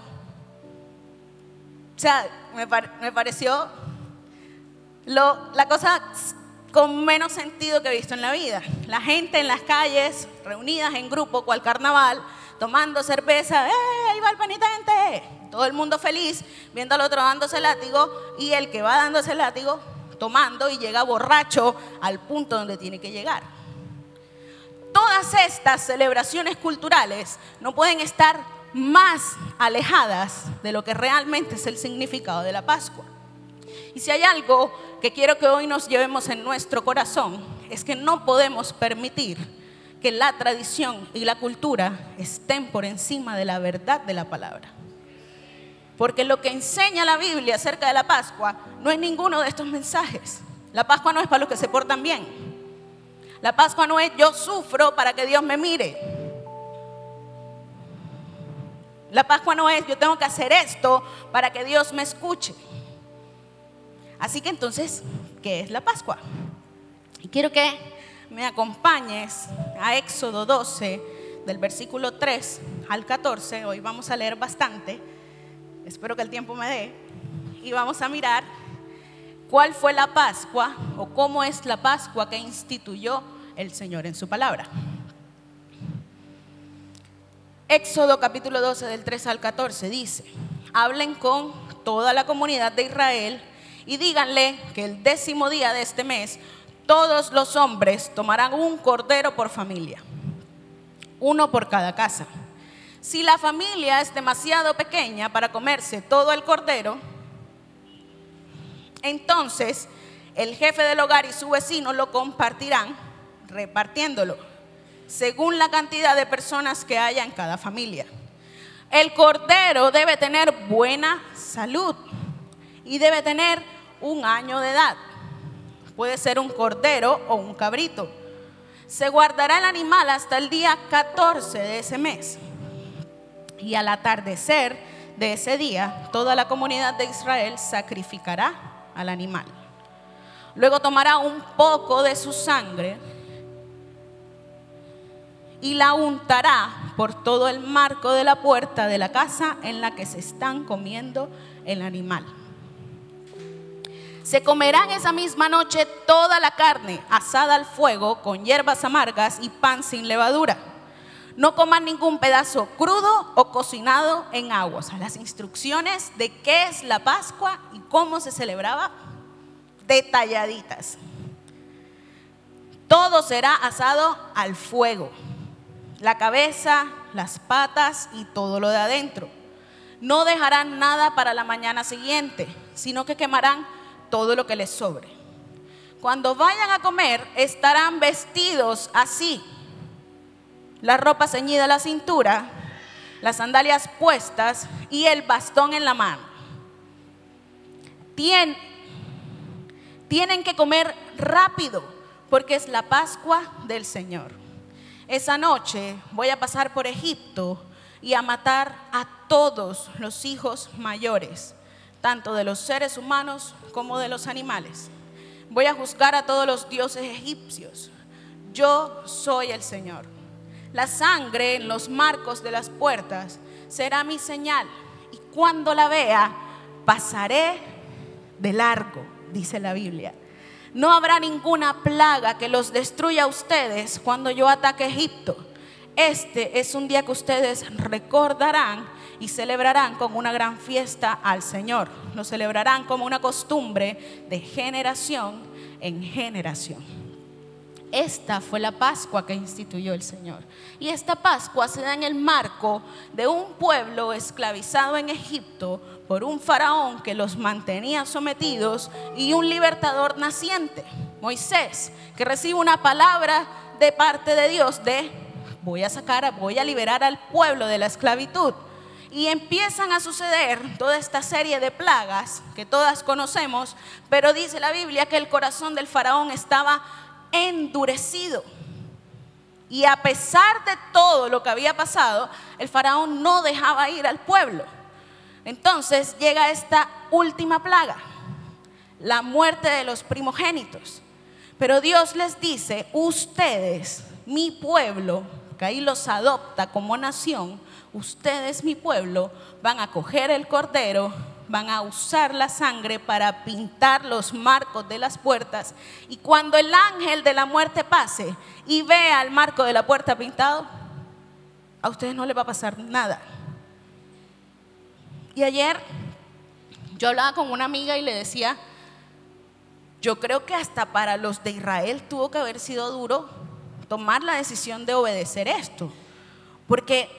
O 1.95 1.99
sea, 1.99 2.25
me, 2.55 3.11
pareció 3.11 3.67
la 5.05 5.67
cosa 5.67 6.01
con 6.71 7.03
menos 7.05 7.31
sentido 7.31 7.81
que 7.81 7.89
he 7.89 7.95
visto 7.95 8.13
en 8.13 8.21
la 8.21 8.31
vida. 8.31 8.61
La 8.87 9.01
gente 9.01 9.39
en 9.39 9.47
las 9.47 9.61
calles, 9.61 10.27
reunidas 10.43 10.93
en 10.95 11.09
grupo, 11.09 11.43
cual 11.43 11.61
carnaval, 11.61 12.21
tomando 12.59 13.01
cerveza, 13.03 13.67
¡eh, 13.67 13.71
ahí 14.11 14.19
va 14.19 14.29
el 14.29 14.37
penitente! 14.37 15.23
Todo 15.51 15.65
el 15.65 15.73
mundo 15.73 15.97
feliz, 15.97 16.43
viendo 16.73 16.95
al 16.95 17.01
otro 17.01 17.21
dándose 17.21 17.59
látigo, 17.59 18.11
y 18.37 18.51
el 18.51 18.69
que 18.69 18.81
va 18.81 18.97
dándose 18.97 19.33
látigo, 19.33 19.79
tomando 20.19 20.69
y 20.69 20.77
llega 20.77 21.01
borracho 21.03 21.75
al 22.01 22.19
punto 22.19 22.57
donde 22.57 22.77
tiene 22.77 22.99
que 22.99 23.11
llegar. 23.11 23.41
Todas 24.93 25.33
estas 25.45 25.81
celebraciones 25.85 26.57
culturales 26.57 27.39
no 27.59 27.73
pueden 27.73 27.99
estar 27.99 28.39
más 28.73 29.35
alejadas 29.57 30.45
de 30.61 30.71
lo 30.71 30.83
que 30.83 30.93
realmente 30.93 31.55
es 31.55 31.65
el 31.65 31.77
significado 31.77 32.41
de 32.41 32.51
la 32.51 32.65
Pascua. 32.65 33.05
Y 33.93 33.99
si 33.99 34.11
hay 34.11 34.23
algo 34.23 34.71
que 35.01 35.11
quiero 35.11 35.37
que 35.37 35.47
hoy 35.47 35.67
nos 35.67 35.87
llevemos 35.87 36.29
en 36.29 36.43
nuestro 36.43 36.83
corazón, 36.83 37.43
es 37.69 37.83
que 37.83 37.95
no 37.95 38.25
podemos 38.25 38.73
permitir 38.73 39.37
que 40.01 40.11
la 40.11 40.33
tradición 40.37 41.07
y 41.13 41.25
la 41.25 41.35
cultura 41.35 42.13
estén 42.17 42.67
por 42.67 42.85
encima 42.85 43.35
de 43.37 43.45
la 43.45 43.59
verdad 43.59 44.01
de 44.01 44.13
la 44.13 44.25
palabra. 44.25 44.69
Porque 45.97 46.23
lo 46.23 46.41
que 46.41 46.49
enseña 46.49 47.03
la 47.03 47.17
Biblia 47.17 47.55
acerca 47.55 47.87
de 47.87 47.93
la 47.93 48.07
Pascua 48.07 48.55
no 48.81 48.89
es 48.89 48.97
ninguno 48.97 49.41
de 49.41 49.49
estos 49.49 49.67
mensajes. 49.67 50.39
La 50.71 50.85
Pascua 50.85 51.11
no 51.11 51.19
es 51.19 51.27
para 51.27 51.39
los 51.39 51.49
que 51.49 51.57
se 51.57 51.67
portan 51.67 52.01
bien. 52.01 52.25
La 53.41 53.53
Pascua 53.53 53.87
no 53.87 53.99
es 53.99 54.11
yo 54.17 54.33
sufro 54.33 54.95
para 54.95 55.13
que 55.13 55.25
Dios 55.25 55.43
me 55.43 55.57
mire. 55.57 55.97
La 59.11 59.25
Pascua 59.25 59.55
no 59.55 59.69
es 59.69 59.85
yo 59.87 59.97
tengo 59.97 60.17
que 60.17 60.25
hacer 60.25 60.51
esto 60.53 61.03
para 61.31 61.51
que 61.51 61.65
Dios 61.65 61.91
me 61.91 62.03
escuche. 62.03 62.53
Así 64.19 64.41
que 64.41 64.49
entonces, 64.49 65.01
¿qué 65.41 65.61
es 65.61 65.71
la 65.71 65.81
Pascua? 65.81 66.17
Y 67.21 67.29
quiero 67.29 67.51
que 67.51 67.71
me 68.29 68.45
acompañes 68.45 69.47
a 69.79 69.95
Éxodo 69.95 70.45
12, 70.45 71.01
del 71.45 71.57
versículo 71.57 72.13
3 72.13 72.61
al 72.89 73.05
14. 73.05 73.65
Hoy 73.65 73.79
vamos 73.79 74.09
a 74.09 74.17
leer 74.17 74.35
bastante. 74.35 74.99
Espero 75.85 76.15
que 76.15 76.21
el 76.21 76.29
tiempo 76.29 76.53
me 76.53 76.69
dé. 76.69 76.95
Y 77.63 77.71
vamos 77.71 78.01
a 78.01 78.09
mirar 78.09 78.43
cuál 79.49 79.73
fue 79.73 79.93
la 79.93 80.13
Pascua 80.13 80.75
o 80.97 81.07
cómo 81.07 81.43
es 81.43 81.65
la 81.65 81.81
Pascua 81.81 82.29
que 82.29 82.37
instituyó 82.37 83.23
el 83.55 83.71
Señor 83.71 84.05
en 84.05 84.15
su 84.15 84.27
palabra. 84.27 84.67
Éxodo 87.67 88.19
capítulo 88.19 88.61
12 88.61 88.85
del 88.85 89.03
3 89.03 89.27
al 89.27 89.39
14 89.39 89.89
dice, 89.89 90.25
hablen 90.73 91.15
con 91.15 91.53
toda 91.83 92.13
la 92.13 92.25
comunidad 92.25 92.71
de 92.71 92.83
Israel 92.83 93.41
y 93.89 93.97
díganle 93.97 94.55
que 94.75 94.85
el 94.85 95.01
décimo 95.01 95.49
día 95.49 95.73
de 95.73 95.81
este 95.81 96.03
mes 96.03 96.37
todos 96.85 97.31
los 97.31 97.55
hombres 97.55 98.13
tomarán 98.13 98.53
un 98.53 98.77
cordero 98.77 99.35
por 99.35 99.49
familia, 99.49 100.03
uno 101.19 101.49
por 101.49 101.69
cada 101.69 101.95
casa. 101.95 102.27
Si 103.01 103.23
la 103.23 103.39
familia 103.39 103.99
es 103.99 104.13
demasiado 104.13 104.75
pequeña 104.75 105.29
para 105.29 105.51
comerse 105.51 106.03
todo 106.03 106.31
el 106.33 106.43
cordero, 106.43 106.99
entonces 109.01 109.89
el 110.35 110.55
jefe 110.55 110.83
del 110.83 110.99
hogar 110.99 111.25
y 111.25 111.33
su 111.33 111.49
vecino 111.49 111.91
lo 111.91 112.11
compartirán 112.11 112.95
repartiéndolo 113.47 114.37
según 115.07 115.57
la 115.57 115.71
cantidad 115.71 116.15
de 116.15 116.27
personas 116.27 116.85
que 116.85 116.99
haya 116.99 117.23
en 117.23 117.31
cada 117.31 117.57
familia. 117.57 118.05
El 118.91 119.15
cordero 119.15 119.89
debe 119.89 120.15
tener 120.15 120.51
buena 120.67 121.23
salud 121.33 121.95
y 122.85 122.99
debe 122.99 123.23
tener 123.23 123.78
un 124.01 124.25
año 124.25 124.59
de 124.59 124.71
edad. 124.71 124.95
Puede 125.95 126.17
ser 126.17 126.39
un 126.39 126.49
cordero 126.49 127.21
o 127.27 127.35
un 127.35 127.53
cabrito. 127.53 128.09
Se 128.87 129.09
guardará 129.09 129.59
el 129.59 129.65
animal 129.65 130.09
hasta 130.09 130.37
el 130.37 130.49
día 130.49 130.77
14 130.89 131.59
de 131.59 131.79
ese 131.79 131.97
mes. 131.97 132.39
Y 133.59 133.75
al 133.75 133.87
atardecer 133.87 134.79
de 135.17 135.33
ese 135.33 135.57
día, 135.57 136.09
toda 136.11 136.35
la 136.35 136.47
comunidad 136.47 136.95
de 136.95 137.05
Israel 137.05 137.59
sacrificará 137.59 138.53
al 138.95 139.09
animal. 139.09 139.45
Luego 140.55 140.79
tomará 140.79 141.17
un 141.17 141.41
poco 141.55 142.01
de 142.03 142.15
su 142.15 142.33
sangre 142.33 142.97
y 145.61 145.73
la 145.73 145.93
untará 145.93 146.93
por 146.95 147.23
todo 147.23 147.47
el 147.49 147.59
marco 147.59 148.11
de 148.11 148.23
la 148.23 148.41
puerta 148.41 148.87
de 148.87 148.97
la 148.97 149.11
casa 149.11 149.57
en 149.63 149.81
la 149.81 149.91
que 149.91 150.05
se 150.05 150.19
están 150.19 150.63
comiendo 150.63 151.29
el 151.65 151.81
animal. 151.81 152.25
Se 154.29 154.43
comerán 154.43 154.91
esa 154.91 155.11
misma 155.11 155.49
noche 155.49 155.87
toda 156.05 156.39
la 156.39 156.51
carne 156.51 157.03
asada 157.09 157.55
al 157.55 157.65
fuego 157.65 158.21
con 158.21 158.45
hierbas 158.45 158.85
amargas 158.85 159.39
y 159.41 159.49
pan 159.49 159.81
sin 159.81 160.07
levadura. 160.07 160.55
No 161.35 161.55
coman 161.55 161.83
ningún 161.83 162.19
pedazo 162.19 162.67
crudo 162.77 163.33
o 163.33 163.49
cocinado 163.49 164.27
en 164.31 164.51
agua. 164.51 164.81
Las 164.99 165.15
instrucciones 165.15 166.15
de 166.19 166.31
qué 166.43 166.67
es 166.67 166.83
la 166.83 166.99
Pascua 166.99 167.57
y 167.73 167.79
cómo 167.79 168.19
se 168.19 168.31
celebraba, 168.31 168.91
detalladitas. 169.87 170.99
Todo 172.87 173.23
será 173.23 173.55
asado 173.55 174.15
al 174.35 174.55
fuego. 174.55 175.09
La 176.01 176.19
cabeza, 176.19 176.85
las 177.15 177.39
patas 177.39 178.09
y 178.13 178.25
todo 178.25 178.59
lo 178.59 178.69
de 178.69 178.77
adentro. 178.77 179.27
No 180.01 180.23
dejarán 180.23 180.77
nada 180.77 181.15
para 181.15 181.33
la 181.33 181.43
mañana 181.43 181.83
siguiente, 181.83 182.47
sino 182.75 183.05
que 183.05 183.17
quemarán 183.17 183.78
todo 184.09 184.35
lo 184.35 184.45
que 184.45 184.55
les 184.55 184.69
sobre. 184.69 185.07
Cuando 186.01 186.35
vayan 186.35 186.71
a 186.71 186.79
comer, 186.79 187.25
estarán 187.35 187.99
vestidos 187.99 188.89
así. 188.93 189.43
La 190.81 190.97
ropa 190.97 191.27
ceñida 191.27 191.65
a 191.65 191.67
la 191.67 191.79
cintura, 191.79 192.49
las 193.21 193.37
sandalias 193.37 193.89
puestas 193.99 194.67
y 194.89 195.05
el 195.05 195.23
bastón 195.23 195.73
en 195.73 195.85
la 195.85 195.93
mano. 195.93 196.29
tienen 200.07 200.43
que 200.43 200.55
comer 200.55 200.93
rápido 201.17 201.83
porque 202.29 202.55
es 202.55 202.67
la 202.67 202.83
Pascua 202.83 203.43
del 203.65 203.85
Señor. 203.85 204.31
Esa 205.07 205.37
noche 205.37 205.95
voy 206.11 206.29
a 206.29 206.39
pasar 206.39 206.73
por 206.73 206.87
Egipto 206.87 207.61
y 208.01 208.13
a 208.13 208.21
matar 208.21 208.75
a 208.91 209.07
todos 209.27 209.89
los 209.99 210.25
hijos 210.25 210.69
mayores 210.77 211.55
tanto 212.01 212.33
de 212.33 212.43
los 212.43 212.59
seres 212.59 212.97
humanos 212.97 213.53
como 213.71 213.97
de 213.97 214.09
los 214.09 214.27
animales. 214.27 214.89
Voy 215.49 215.65
a 215.65 215.73
juzgar 215.73 216.15
a 216.15 216.25
todos 216.25 216.45
los 216.45 216.69
dioses 216.69 217.03
egipcios. 217.03 217.91
Yo 218.53 219.01
soy 219.05 219.51
el 219.51 219.63
Señor. 219.63 220.05
La 220.73 220.87
sangre 220.87 221.55
en 221.55 221.67
los 221.67 221.89
marcos 221.89 222.43
de 222.43 222.51
las 222.51 222.69
puertas 222.69 223.39
será 223.67 224.03
mi 224.03 224.19
señal 224.19 224.67
y 225.11 225.17
cuando 225.33 225.73
la 225.73 225.87
vea 225.87 226.31
pasaré 226.85 227.57
de 228.37 228.53
largo, 228.53 229.01
dice 229.31 229.59
la 229.59 229.73
Biblia. 229.73 230.13
No 230.73 230.91
habrá 230.91 231.19
ninguna 231.19 231.81
plaga 231.81 232.37
que 232.37 232.47
los 232.47 232.71
destruya 232.71 233.23
a 233.23 233.27
ustedes 233.27 233.99
cuando 234.03 234.29
yo 234.29 234.47
ataque 234.47 234.85
Egipto. 234.85 235.35
Este 235.95 236.59
es 236.59 236.75
un 236.75 236.87
día 236.87 237.03
que 237.03 237.11
ustedes 237.11 237.65
recordarán 237.77 238.87
y 239.19 239.27
celebrarán 239.27 239.95
como 239.95 240.19
una 240.19 240.31
gran 240.31 240.57
fiesta 240.57 241.19
al 241.23 241.41
Señor. 241.41 241.89
Lo 242.15 242.23
celebrarán 242.23 242.85
como 242.85 243.05
una 243.05 243.19
costumbre 243.19 244.25
de 244.29 244.39
generación 244.39 245.41
en 245.79 246.03
generación. 246.03 246.83
Esta 247.91 248.39
fue 248.39 248.59
la 248.59 248.71
Pascua 248.71 249.25
que 249.25 249.33
instituyó 249.33 249.93
el 249.93 250.03
Señor. 250.03 250.43
Y 250.79 250.89
esta 250.89 251.15
Pascua 251.15 251.67
se 251.67 251.81
da 251.81 251.95
en 251.95 252.03
el 252.03 252.13
marco 252.13 252.83
de 253.13 253.25
un 253.25 253.53
pueblo 253.53 254.13
esclavizado 254.13 254.95
en 254.95 255.09
Egipto 255.09 255.81
por 256.07 256.23
un 256.23 256.39
faraón 256.39 257.01
que 257.01 257.15
los 257.15 257.35
mantenía 257.35 258.05
sometidos 258.05 258.91
y 259.17 259.33
un 259.33 259.49
libertador 259.49 260.17
naciente, 260.17 260.83
Moisés, 261.19 261.91
que 262.15 262.25
recibe 262.25 262.59
una 262.59 262.81
palabra 262.81 263.47
de 263.79 263.91
parte 263.91 264.35
de 264.35 264.49
Dios 264.49 264.83
de 264.83 265.09
voy 265.63 265.83
a 265.83 265.89
sacar, 265.89 266.31
voy 266.39 266.57
a 266.59 266.63
liberar 266.63 267.03
al 267.03 267.19
pueblo 267.31 267.65
de 267.67 267.77
la 267.77 267.87
esclavitud. 267.87 268.53
Y 269.11 269.27
empiezan 269.27 269.91
a 269.91 269.99
suceder 269.99 270.77
toda 270.77 270.97
esta 270.97 271.23
serie 271.23 271.59
de 271.59 271.71
plagas 271.71 272.43
que 272.55 272.65
todas 272.65 273.03
conocemos, 273.03 273.75
pero 274.09 274.33
dice 274.33 274.59
la 274.59 274.71
Biblia 274.71 275.07
que 275.07 275.17
el 275.17 275.29
corazón 275.29 275.73
del 275.73 275.87
faraón 275.87 276.29
estaba 276.29 276.83
endurecido. 277.31 278.43
Y 279.69 279.85
a 279.85 279.97
pesar 279.97 280.63
de 280.65 280.77
todo 280.93 281.29
lo 281.29 281.41
que 281.43 281.49
había 281.49 281.75
pasado, 281.75 282.29
el 282.57 282.69
faraón 282.69 283.21
no 283.23 283.41
dejaba 283.41 283.89
ir 283.89 284.05
al 284.05 284.19
pueblo. 284.19 284.63
Entonces 285.45 286.15
llega 286.19 286.51
esta 286.51 286.89
última 287.11 287.63
plaga, 287.63 287.97
la 288.99 289.21
muerte 289.21 289.69
de 289.69 289.83
los 289.83 290.03
primogénitos. 290.03 291.01
Pero 291.57 291.81
Dios 291.81 292.15
les 292.15 292.39
dice, 292.39 292.87
ustedes, 292.93 294.03
mi 294.25 294.51
pueblo, 294.51 295.23
que 295.57 295.65
ahí 295.65 295.81
los 295.81 296.07
adopta 296.07 296.71
como 296.71 296.97
nación, 296.97 297.59
ustedes, 297.93 298.63
mi 298.63 298.75
pueblo, 298.75 299.31
van 299.61 299.79
a 299.79 299.91
coger 299.91 300.31
el 300.31 300.47
cordero 300.47 301.13
van 301.49 301.69
a 301.69 301.81
usar 301.81 302.33
la 302.33 302.47
sangre 302.47 302.99
para 302.99 303.43
pintar 303.43 304.05
los 304.05 304.33
marcos 304.33 304.87
de 304.87 304.99
las 304.99 305.17
puertas. 305.17 305.73
Y 306.07 306.17
cuando 306.17 306.57
el 306.57 306.71
ángel 306.73 307.23
de 307.23 307.33
la 307.33 307.45
muerte 307.45 307.83
pase 307.83 308.35
y 308.67 308.83
vea 308.83 309.23
el 309.23 309.31
marco 309.31 309.63
de 309.63 309.73
la 309.73 309.85
puerta 309.85 310.15
pintado, 310.15 310.65
a 311.81 311.89
ustedes 311.89 312.13
no 312.13 312.25
les 312.25 312.37
va 312.37 312.43
a 312.43 312.45
pasar 312.45 312.77
nada. 312.77 313.19
Y 315.33 315.43
ayer 315.43 315.79
yo 316.97 317.09
hablaba 317.09 317.33
con 317.33 317.51
una 317.51 317.65
amiga 317.65 317.97
y 317.97 318.03
le 318.03 318.13
decía, 318.13 318.55
yo 320.01 320.19
creo 320.19 320.45
que 320.45 320.53
hasta 320.53 320.85
para 320.85 321.17
los 321.17 321.43
de 321.43 321.51
Israel 321.51 322.03
tuvo 322.07 322.29
que 322.29 322.37
haber 322.37 322.59
sido 322.59 322.91
duro 322.91 323.27
tomar 323.87 324.21
la 324.21 324.35
decisión 324.35 324.85
de 324.85 324.93
obedecer 324.93 325.47
esto. 325.47 325.91
Porque 326.67 327.09